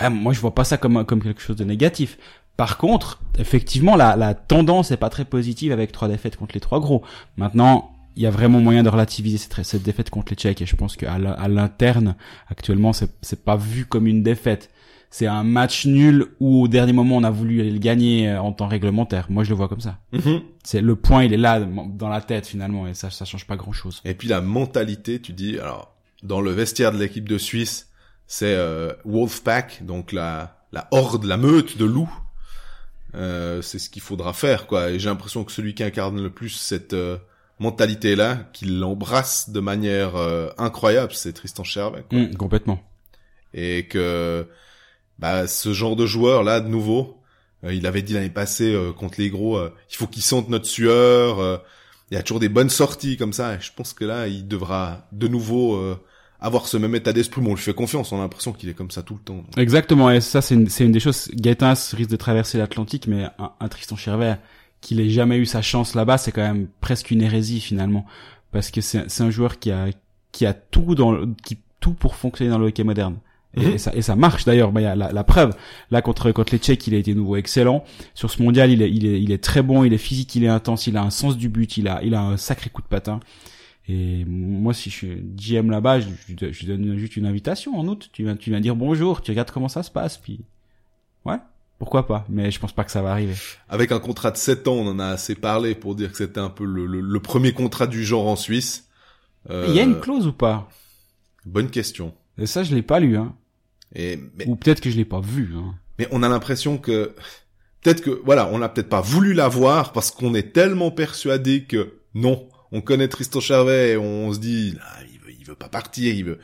Ouais, 0.00 0.10
moi 0.10 0.32
je 0.32 0.40
vois 0.40 0.54
pas 0.54 0.64
ça 0.64 0.76
comme 0.76 1.04
comme 1.04 1.22
quelque 1.22 1.40
chose 1.40 1.56
de 1.56 1.64
négatif. 1.64 2.18
Par 2.56 2.76
contre, 2.76 3.22
effectivement, 3.38 3.96
la, 3.96 4.14
la 4.16 4.34
tendance 4.34 4.90
est 4.90 4.98
pas 4.98 5.08
très 5.08 5.24
positive 5.24 5.72
avec 5.72 5.90
trois 5.90 6.08
défaites 6.08 6.36
contre 6.36 6.54
les 6.54 6.60
trois 6.60 6.80
gros. 6.80 7.02
Maintenant, 7.38 7.90
il 8.14 8.22
y 8.22 8.26
a 8.26 8.30
vraiment 8.30 8.60
moyen 8.60 8.82
de 8.82 8.90
relativiser 8.90 9.38
cette, 9.38 9.64
cette 9.64 9.82
défaite 9.82 10.10
contre 10.10 10.32
les 10.32 10.36
Tchèques 10.36 10.60
et 10.60 10.66
je 10.66 10.76
pense 10.76 10.96
qu'à 10.96 11.16
l'interne, 11.18 12.14
actuellement, 12.48 12.92
c'est 12.92 13.44
pas 13.44 13.56
vu 13.56 13.86
comme 13.86 14.06
une 14.06 14.22
défaite. 14.22 14.68
C'est 15.12 15.26
un 15.26 15.44
match 15.44 15.84
nul 15.84 16.28
où 16.40 16.62
au 16.62 16.68
dernier 16.68 16.94
moment 16.94 17.18
on 17.18 17.22
a 17.22 17.30
voulu 17.30 17.70
le 17.70 17.78
gagner 17.78 18.30
euh, 18.30 18.40
en 18.40 18.50
temps 18.50 18.66
réglementaire. 18.66 19.26
Moi 19.28 19.44
je 19.44 19.50
le 19.50 19.56
vois 19.56 19.68
comme 19.68 19.82
ça. 19.82 19.98
Mhm. 20.12 20.40
C'est 20.64 20.80
le 20.80 20.96
point, 20.96 21.22
il 21.24 21.34
est 21.34 21.38
là 21.38 21.60
dans 21.60 22.08
la 22.08 22.22
tête 22.22 22.46
finalement 22.46 22.86
et 22.86 22.94
ça 22.94 23.10
ça 23.10 23.26
change 23.26 23.46
pas 23.46 23.56
grand 23.56 23.72
chose. 23.72 24.00
Et 24.06 24.14
puis 24.14 24.26
la 24.26 24.40
mentalité, 24.40 25.20
tu 25.20 25.34
dis 25.34 25.58
alors 25.58 25.94
dans 26.22 26.40
le 26.40 26.50
vestiaire 26.50 26.92
de 26.92 26.96
l'équipe 26.96 27.28
de 27.28 27.36
Suisse, 27.36 27.90
c'est 28.26 28.54
euh, 28.54 28.94
Wolfpack, 29.04 29.84
donc 29.84 30.12
la 30.12 30.56
la 30.72 30.88
horde, 30.92 31.24
la 31.24 31.36
meute 31.36 31.76
de 31.76 31.84
loups. 31.84 32.12
Euh, 33.14 33.60
c'est 33.60 33.78
ce 33.78 33.90
qu'il 33.90 34.00
faudra 34.00 34.32
faire 34.32 34.66
quoi. 34.66 34.92
Et 34.92 34.98
j'ai 34.98 35.10
l'impression 35.10 35.44
que 35.44 35.52
celui 35.52 35.74
qui 35.74 35.84
incarne 35.84 36.22
le 36.22 36.30
plus 36.30 36.48
cette 36.48 36.94
euh, 36.94 37.18
mentalité 37.58 38.16
là, 38.16 38.48
qu'il 38.54 38.78
l'embrasse 38.78 39.50
de 39.50 39.60
manière 39.60 40.14
incroyable, 40.56 41.12
c'est 41.12 41.34
Tristan 41.34 41.64
Chervet. 41.64 42.06
Mmh, 42.10 42.34
complètement. 42.36 42.82
Et 43.52 43.86
que 43.88 44.48
bah 45.22 45.46
ce 45.46 45.72
genre 45.72 45.96
de 45.96 46.04
joueur 46.04 46.42
là 46.42 46.60
de 46.60 46.68
nouveau, 46.68 47.22
il 47.62 47.86
avait 47.86 48.02
dit 48.02 48.12
l'année 48.12 48.28
passée 48.28 48.76
contre 48.98 49.20
les 49.20 49.30
gros, 49.30 49.58
il 49.64 49.96
faut 49.96 50.06
qu'ils 50.06 50.22
sentent 50.22 50.50
notre 50.50 50.66
sueur. 50.66 51.62
il 52.10 52.14
y 52.14 52.16
a 52.18 52.22
toujours 52.22 52.40
des 52.40 52.48
bonnes 52.48 52.68
sorties 52.68 53.16
comme 53.16 53.32
ça. 53.32 53.54
Et 53.54 53.60
je 53.60 53.70
pense 53.74 53.92
que 53.92 54.04
là, 54.04 54.26
il 54.26 54.48
devra 54.48 55.06
de 55.12 55.28
nouveau 55.28 55.96
avoir 56.42 56.66
ce 56.66 56.76
même 56.76 56.94
état 56.94 57.12
d'esprit, 57.12 57.40
mais 57.40 57.50
on 57.50 57.54
lui 57.54 57.62
fait 57.62 57.72
confiance, 57.72 58.10
on 58.12 58.18
a 58.18 58.22
l'impression 58.22 58.52
qu'il 58.52 58.68
est 58.68 58.74
comme 58.74 58.90
ça 58.90 59.02
tout 59.02 59.14
le 59.14 59.20
temps. 59.20 59.44
Exactement, 59.56 60.10
et 60.10 60.20
ça 60.20 60.42
c'est 60.42 60.54
une, 60.54 60.68
une 60.80 60.92
des 60.92 61.00
choses, 61.00 61.30
Gaetan 61.32 61.74
risque 61.92 62.10
de 62.10 62.16
traverser 62.16 62.58
l'Atlantique, 62.58 63.06
mais 63.06 63.28
un, 63.38 63.68
Tristan 63.68 63.96
Chervet, 63.96 64.38
qu'il 64.80 65.00
ait 65.00 65.08
jamais 65.08 65.36
eu 65.36 65.46
sa 65.46 65.62
chance 65.62 65.94
là-bas, 65.94 66.18
c'est 66.18 66.32
quand 66.32 66.42
même 66.42 66.66
presque 66.80 67.12
une 67.12 67.22
hérésie 67.22 67.60
finalement, 67.60 68.04
parce 68.50 68.72
que 68.72 68.80
c'est, 68.80 69.08
c'est 69.08 69.22
un 69.22 69.30
joueur 69.30 69.60
qui 69.60 69.70
a, 69.70 69.86
qui 70.32 70.44
a 70.44 70.52
tout 70.52 70.96
dans, 70.96 71.32
qui, 71.44 71.58
tout 71.78 71.94
pour 71.94 72.16
fonctionner 72.16 72.50
dans 72.50 72.58
le 72.58 72.66
hockey 72.66 72.82
moderne. 72.82 73.18
Et, 73.54 73.66
mhm. 73.66 73.78
ça, 73.78 73.92
et 73.94 74.02
ça 74.02 74.16
marche 74.16 74.44
d'ailleurs. 74.44 74.72
Bah, 74.72 74.80
y 74.80 74.86
a 74.86 74.94
la, 74.94 75.12
la, 75.12 75.24
preuve. 75.24 75.54
Là 75.90 76.00
contre 76.00 76.32
contre 76.32 76.52
les 76.52 76.58
Tchèques, 76.58 76.86
il 76.86 76.94
a 76.94 76.98
été 76.98 77.14
nouveau 77.14 77.36
excellent. 77.36 77.84
Sur 78.14 78.30
ce 78.30 78.42
mondial, 78.42 78.70
il 78.70 78.82
est, 78.82 78.90
il 78.90 79.06
est 79.06 79.20
il 79.20 79.30
est 79.30 79.42
très 79.42 79.62
bon. 79.62 79.84
Il 79.84 79.92
est 79.92 79.98
physique, 79.98 80.34
il 80.34 80.44
est 80.44 80.48
intense, 80.48 80.86
il 80.86 80.96
a 80.96 81.02
un 81.02 81.10
sens 81.10 81.36
du 81.36 81.48
but, 81.48 81.76
il 81.76 81.88
a 81.88 82.02
il 82.02 82.14
a 82.14 82.22
un 82.22 82.36
sacré 82.36 82.70
coup 82.70 82.82
de 82.82 82.86
patin. 82.86 83.20
Et 83.88 84.24
moi, 84.24 84.72
si 84.74 84.90
je 84.90 84.94
suis 84.94 85.22
GM 85.36 85.70
là-bas, 85.70 86.00
je, 86.00 86.08
je, 86.50 86.66
donne 86.66 86.96
juste 86.96 87.16
une 87.16 87.26
invitation 87.26 87.76
en 87.78 87.86
août. 87.88 88.10
Tu 88.12 88.22
viens, 88.22 88.36
tu 88.36 88.50
viens 88.50 88.60
dire 88.60 88.76
bonjour, 88.76 89.20
tu 89.22 89.32
regardes 89.32 89.50
comment 89.50 89.68
ça 89.68 89.82
se 89.82 89.90
passe, 89.90 90.18
puis 90.18 90.40
ouais, 91.24 91.38
pourquoi 91.78 92.06
pas. 92.06 92.24
Mais 92.28 92.50
je 92.52 92.60
pense 92.60 92.72
pas 92.72 92.84
que 92.84 92.92
ça 92.92 93.02
va 93.02 93.10
arriver. 93.10 93.34
Avec 93.68 93.90
un 93.90 93.98
contrat 93.98 94.30
de 94.30 94.36
7 94.36 94.68
ans, 94.68 94.74
on 94.74 94.86
en 94.86 94.98
a 95.00 95.06
assez 95.06 95.34
parlé 95.34 95.74
pour 95.74 95.96
dire 95.96 96.12
que 96.12 96.16
c'était 96.16 96.40
un 96.40 96.48
peu 96.48 96.64
le, 96.64 96.86
le, 96.86 97.20
premier 97.20 97.52
contrat 97.52 97.88
du 97.88 98.04
genre 98.04 98.28
en 98.28 98.36
Suisse. 98.36 98.88
Euh... 99.50 99.66
Il 99.68 99.74
y 99.74 99.80
a 99.80 99.82
une 99.82 99.98
clause 99.98 100.28
ou 100.28 100.32
pas? 100.32 100.68
Bonne 101.44 101.70
question. 101.70 102.14
Et 102.38 102.46
ça, 102.46 102.62
je 102.62 102.74
l'ai 102.74 102.82
pas 102.82 103.00
lu. 103.00 103.16
Hein. 103.16 103.34
Et, 103.94 104.18
mais... 104.36 104.46
Ou 104.46 104.56
peut-être 104.56 104.80
que 104.80 104.90
je 104.90 104.96
l'ai 104.96 105.04
pas 105.04 105.20
vu. 105.20 105.50
Hein. 105.56 105.74
Mais 105.98 106.08
on 106.10 106.22
a 106.22 106.28
l'impression 106.28 106.78
que 106.78 107.14
peut-être 107.82 108.00
que 108.00 108.10
voilà, 108.24 108.48
on 108.52 108.58
n'a 108.58 108.68
peut-être 108.68 108.88
pas 108.88 109.00
voulu 109.00 109.34
la 109.34 109.48
voir 109.48 109.92
parce 109.92 110.10
qu'on 110.10 110.34
est 110.34 110.52
tellement 110.52 110.90
persuadé 110.90 111.64
que 111.64 111.94
non, 112.14 112.48
on 112.70 112.80
connaît 112.80 113.08
Tristan 113.08 113.40
Charvet 113.40 113.92
et 113.92 113.96
on 113.96 114.32
se 114.32 114.38
dit, 114.38 114.76
ah, 114.80 114.98
il 115.12 115.18
veut, 115.18 115.34
il 115.38 115.46
veut 115.46 115.54
pas 115.54 115.68
partir, 115.68 116.14
il 116.14 116.24
veut, 116.24 116.38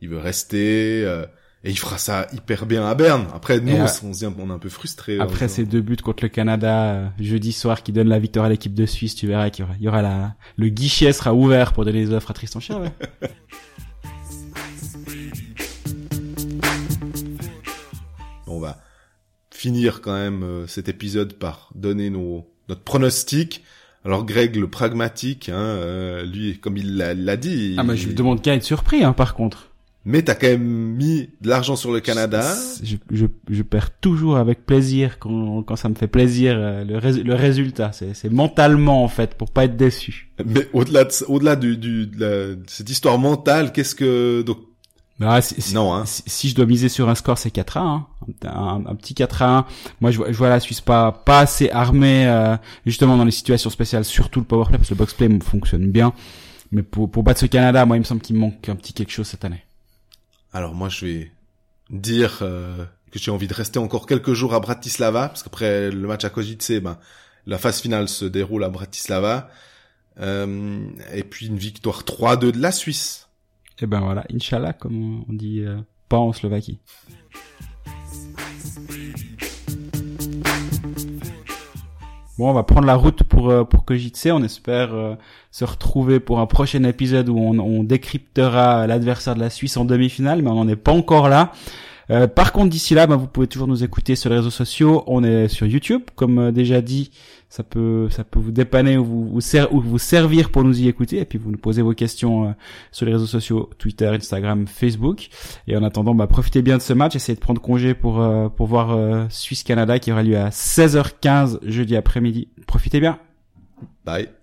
il 0.00 0.08
veut 0.08 0.18
rester. 0.18 1.04
Euh, 1.04 1.26
et 1.66 1.70
il 1.70 1.78
fera 1.78 1.96
ça 1.96 2.26
hyper 2.34 2.66
bien 2.66 2.86
à 2.86 2.94
Berne. 2.94 3.26
Après, 3.32 3.58
nous, 3.58 3.74
on, 3.74 3.86
se 3.86 4.04
dit, 4.04 4.26
on 4.26 4.50
est 4.50 4.52
un 4.52 4.58
peu 4.58 4.68
frustré. 4.68 5.18
Après 5.18 5.48
ces 5.48 5.64
deux 5.64 5.80
buts 5.80 5.96
contre 5.96 6.22
le 6.24 6.28
Canada 6.28 6.84
euh, 6.84 7.06
jeudi 7.18 7.52
soir 7.52 7.82
qui 7.82 7.90
donnent 7.90 8.10
la 8.10 8.18
victoire 8.18 8.44
à 8.44 8.48
l'équipe 8.50 8.74
de 8.74 8.84
Suisse, 8.84 9.14
tu 9.14 9.26
verras 9.26 9.48
qu'il 9.48 9.64
y 9.80 9.88
aura, 9.88 10.02
la, 10.02 10.34
le 10.58 10.68
guichet 10.68 11.10
sera 11.14 11.32
ouvert 11.32 11.72
pour 11.72 11.86
donner 11.86 12.04
les 12.04 12.12
offres 12.12 12.30
à 12.30 12.34
Tristan 12.34 12.60
Charvet. 12.60 12.92
on 18.54 18.60
va 18.60 18.78
finir 19.50 20.00
quand 20.00 20.14
même 20.14 20.42
euh, 20.42 20.66
cet 20.66 20.88
épisode 20.88 21.34
par 21.34 21.70
donner 21.74 22.10
nos, 22.10 22.46
notre 22.68 22.82
pronostic. 22.82 23.62
Alors 24.04 24.26
Greg, 24.26 24.56
le 24.56 24.68
pragmatique, 24.68 25.48
hein, 25.48 25.54
euh, 25.54 26.24
lui, 26.24 26.58
comme 26.58 26.76
il 26.76 26.96
l'a 26.96 27.36
dit... 27.36 27.76
Ah, 27.78 27.84
mais 27.84 27.96
je 27.96 28.08
me 28.08 28.14
demande 28.14 28.42
qu'à 28.42 28.54
être 28.54 28.64
surpris, 28.64 29.02
hein, 29.02 29.14
par 29.14 29.34
contre. 29.34 29.70
Mais 30.06 30.20
t'as 30.20 30.34
quand 30.34 30.48
même 30.48 30.62
mis 30.62 31.30
de 31.40 31.48
l'argent 31.48 31.76
sur 31.76 31.90
le 31.90 32.00
Canada. 32.00 32.54
Je, 32.82 32.96
je, 33.10 33.24
je, 33.48 33.62
perds 33.62 33.98
toujours 34.00 34.36
avec 34.36 34.66
plaisir 34.66 35.18
quand, 35.18 35.62
quand 35.62 35.76
ça 35.76 35.88
me 35.88 35.94
fait 35.94 36.08
plaisir 36.08 36.56
euh, 36.58 36.84
le, 36.84 37.22
le 37.22 37.34
résultat. 37.34 37.92
C'est 37.92 38.30
mentalement 38.30 39.02
en 39.02 39.08
fait 39.08 39.34
pour 39.34 39.50
pas 39.50 39.64
être 39.64 39.78
déçu. 39.78 40.30
Mais 40.44 40.68
au-delà 40.74 41.04
de, 41.04 41.10
au-delà 41.28 41.56
du, 41.56 41.78
du 41.78 42.06
de, 42.06 42.58
cette 42.66 42.90
histoire 42.90 43.16
mentale, 43.18 43.72
qu'est-ce 43.72 43.94
que 43.94 44.42
donc 44.42 44.58
bah, 45.20 45.40
si, 45.40 45.74
non, 45.74 45.94
hein. 45.94 46.04
si, 46.06 46.48
je 46.48 46.56
dois 46.56 46.66
miser 46.66 46.88
sur 46.88 47.08
un 47.08 47.14
score, 47.14 47.38
c'est 47.38 47.50
4 47.50 47.76
à 47.76 47.80
1. 47.80 48.06
Un, 48.46 48.84
un, 48.86 48.94
petit 48.96 49.14
4 49.14 49.42
à 49.42 49.58
1. 49.58 49.66
Moi, 50.00 50.10
je 50.10 50.18
vois, 50.18 50.32
je 50.32 50.36
vois 50.36 50.48
la 50.48 50.58
Suisse 50.58 50.80
pas, 50.80 51.12
pas 51.12 51.40
assez 51.40 51.70
armée, 51.70 52.26
euh, 52.26 52.56
justement, 52.84 53.16
dans 53.16 53.24
les 53.24 53.30
situations 53.30 53.70
spéciales, 53.70 54.04
surtout 54.04 54.40
le 54.40 54.46
powerplay, 54.46 54.76
parce 54.76 54.88
que 54.88 54.94
le 54.94 54.98
boxplay 54.98 55.28
fonctionne 55.40 55.90
bien. 55.90 56.12
Mais 56.72 56.82
pour, 56.82 57.08
pour 57.08 57.22
battre 57.22 57.40
ce 57.40 57.46
Canada, 57.46 57.86
moi, 57.86 57.96
il 57.96 58.00
me 58.00 58.04
semble 58.04 58.22
qu'il 58.22 58.36
manque 58.36 58.68
un 58.68 58.74
petit 58.74 58.92
quelque 58.92 59.12
chose 59.12 59.28
cette 59.28 59.44
année. 59.44 59.64
Alors, 60.52 60.74
moi, 60.74 60.88
je 60.88 61.06
vais 61.06 61.32
dire 61.90 62.40
euh, 62.42 62.84
que 63.12 63.20
j'ai 63.20 63.30
envie 63.30 63.46
de 63.46 63.54
rester 63.54 63.78
encore 63.78 64.06
quelques 64.06 64.32
jours 64.32 64.52
à 64.52 64.58
Bratislava, 64.58 65.28
parce 65.28 65.44
qu'après 65.44 65.92
le 65.92 66.08
match 66.08 66.24
à 66.24 66.30
Kojice, 66.30 66.80
ben, 66.82 66.98
la 67.46 67.58
phase 67.58 67.80
finale 67.80 68.08
se 68.08 68.24
déroule 68.24 68.64
à 68.64 68.68
Bratislava. 68.68 69.48
Euh, 70.20 70.86
et 71.12 71.24
puis 71.24 71.46
une 71.46 71.56
victoire 71.56 72.02
3-2 72.02 72.52
de 72.52 72.60
la 72.60 72.70
Suisse 72.72 73.23
et 73.80 73.86
ben 73.86 74.00
voilà, 74.00 74.24
Inch'Allah, 74.32 74.72
comme 74.72 75.24
on 75.28 75.32
dit 75.32 75.60
euh, 75.60 75.78
pas 76.08 76.18
en 76.18 76.32
Slovaquie. 76.32 76.78
Bon, 82.36 82.50
on 82.50 82.52
va 82.52 82.64
prendre 82.64 82.86
la 82.86 82.96
route 82.96 83.22
pour 83.22 83.50
euh, 83.50 83.64
pour 83.64 83.84
Kojitse. 83.84 84.26
On 84.26 84.42
espère 84.42 84.92
euh, 84.94 85.14
se 85.52 85.64
retrouver 85.64 86.18
pour 86.18 86.40
un 86.40 86.46
prochain 86.46 86.82
épisode 86.84 87.28
où 87.28 87.38
on, 87.38 87.58
on 87.58 87.84
décryptera 87.84 88.86
l'adversaire 88.86 89.36
de 89.36 89.40
la 89.40 89.50
Suisse 89.50 89.76
en 89.76 89.84
demi-finale, 89.84 90.42
mais 90.42 90.50
on 90.50 90.56
n'en 90.56 90.68
est 90.68 90.76
pas 90.76 90.92
encore 90.92 91.28
là. 91.28 91.52
Euh, 92.10 92.26
par 92.26 92.52
contre, 92.52 92.70
d'ici 92.70 92.94
là, 92.94 93.06
bah, 93.06 93.16
vous 93.16 93.26
pouvez 93.26 93.46
toujours 93.46 93.68
nous 93.68 93.84
écouter 93.84 94.16
sur 94.16 94.30
les 94.30 94.36
réseaux 94.36 94.50
sociaux. 94.50 95.04
On 95.06 95.24
est 95.24 95.48
sur 95.48 95.66
YouTube, 95.66 96.02
comme 96.14 96.52
déjà 96.52 96.80
dit 96.80 97.10
ça 97.54 97.62
peut 97.62 98.08
ça 98.10 98.24
peut 98.24 98.40
vous 98.40 98.50
dépanner 98.50 98.96
ou 98.96 99.04
vous, 99.04 99.40
ou 99.70 99.80
vous 99.80 99.98
servir 99.98 100.50
pour 100.50 100.64
nous 100.64 100.80
y 100.80 100.88
écouter 100.88 101.18
et 101.18 101.24
puis 101.24 101.38
vous 101.38 101.52
nous 101.52 101.58
posez 101.58 101.82
vos 101.82 101.92
questions 101.92 102.48
euh, 102.48 102.52
sur 102.90 103.06
les 103.06 103.12
réseaux 103.12 103.26
sociaux 103.26 103.70
Twitter, 103.78 104.08
Instagram, 104.08 104.66
Facebook 104.66 105.28
et 105.68 105.76
en 105.76 105.84
attendant 105.84 106.16
bah 106.16 106.26
profitez 106.26 106.62
bien 106.62 106.78
de 106.78 106.82
ce 106.82 106.92
match, 106.92 107.14
essayez 107.14 107.36
de 107.36 107.40
prendre 107.40 107.60
congé 107.60 107.94
pour 107.94 108.20
euh, 108.20 108.48
pour 108.48 108.66
voir 108.66 108.90
euh, 108.90 109.26
Suisse 109.28 109.62
Canada 109.62 110.00
qui 110.00 110.10
aura 110.10 110.24
lieu 110.24 110.36
à 110.36 110.48
16h15 110.48 111.60
jeudi 111.62 111.94
après-midi. 111.94 112.48
Profitez 112.66 112.98
bien. 112.98 113.20
Bye. 114.04 114.34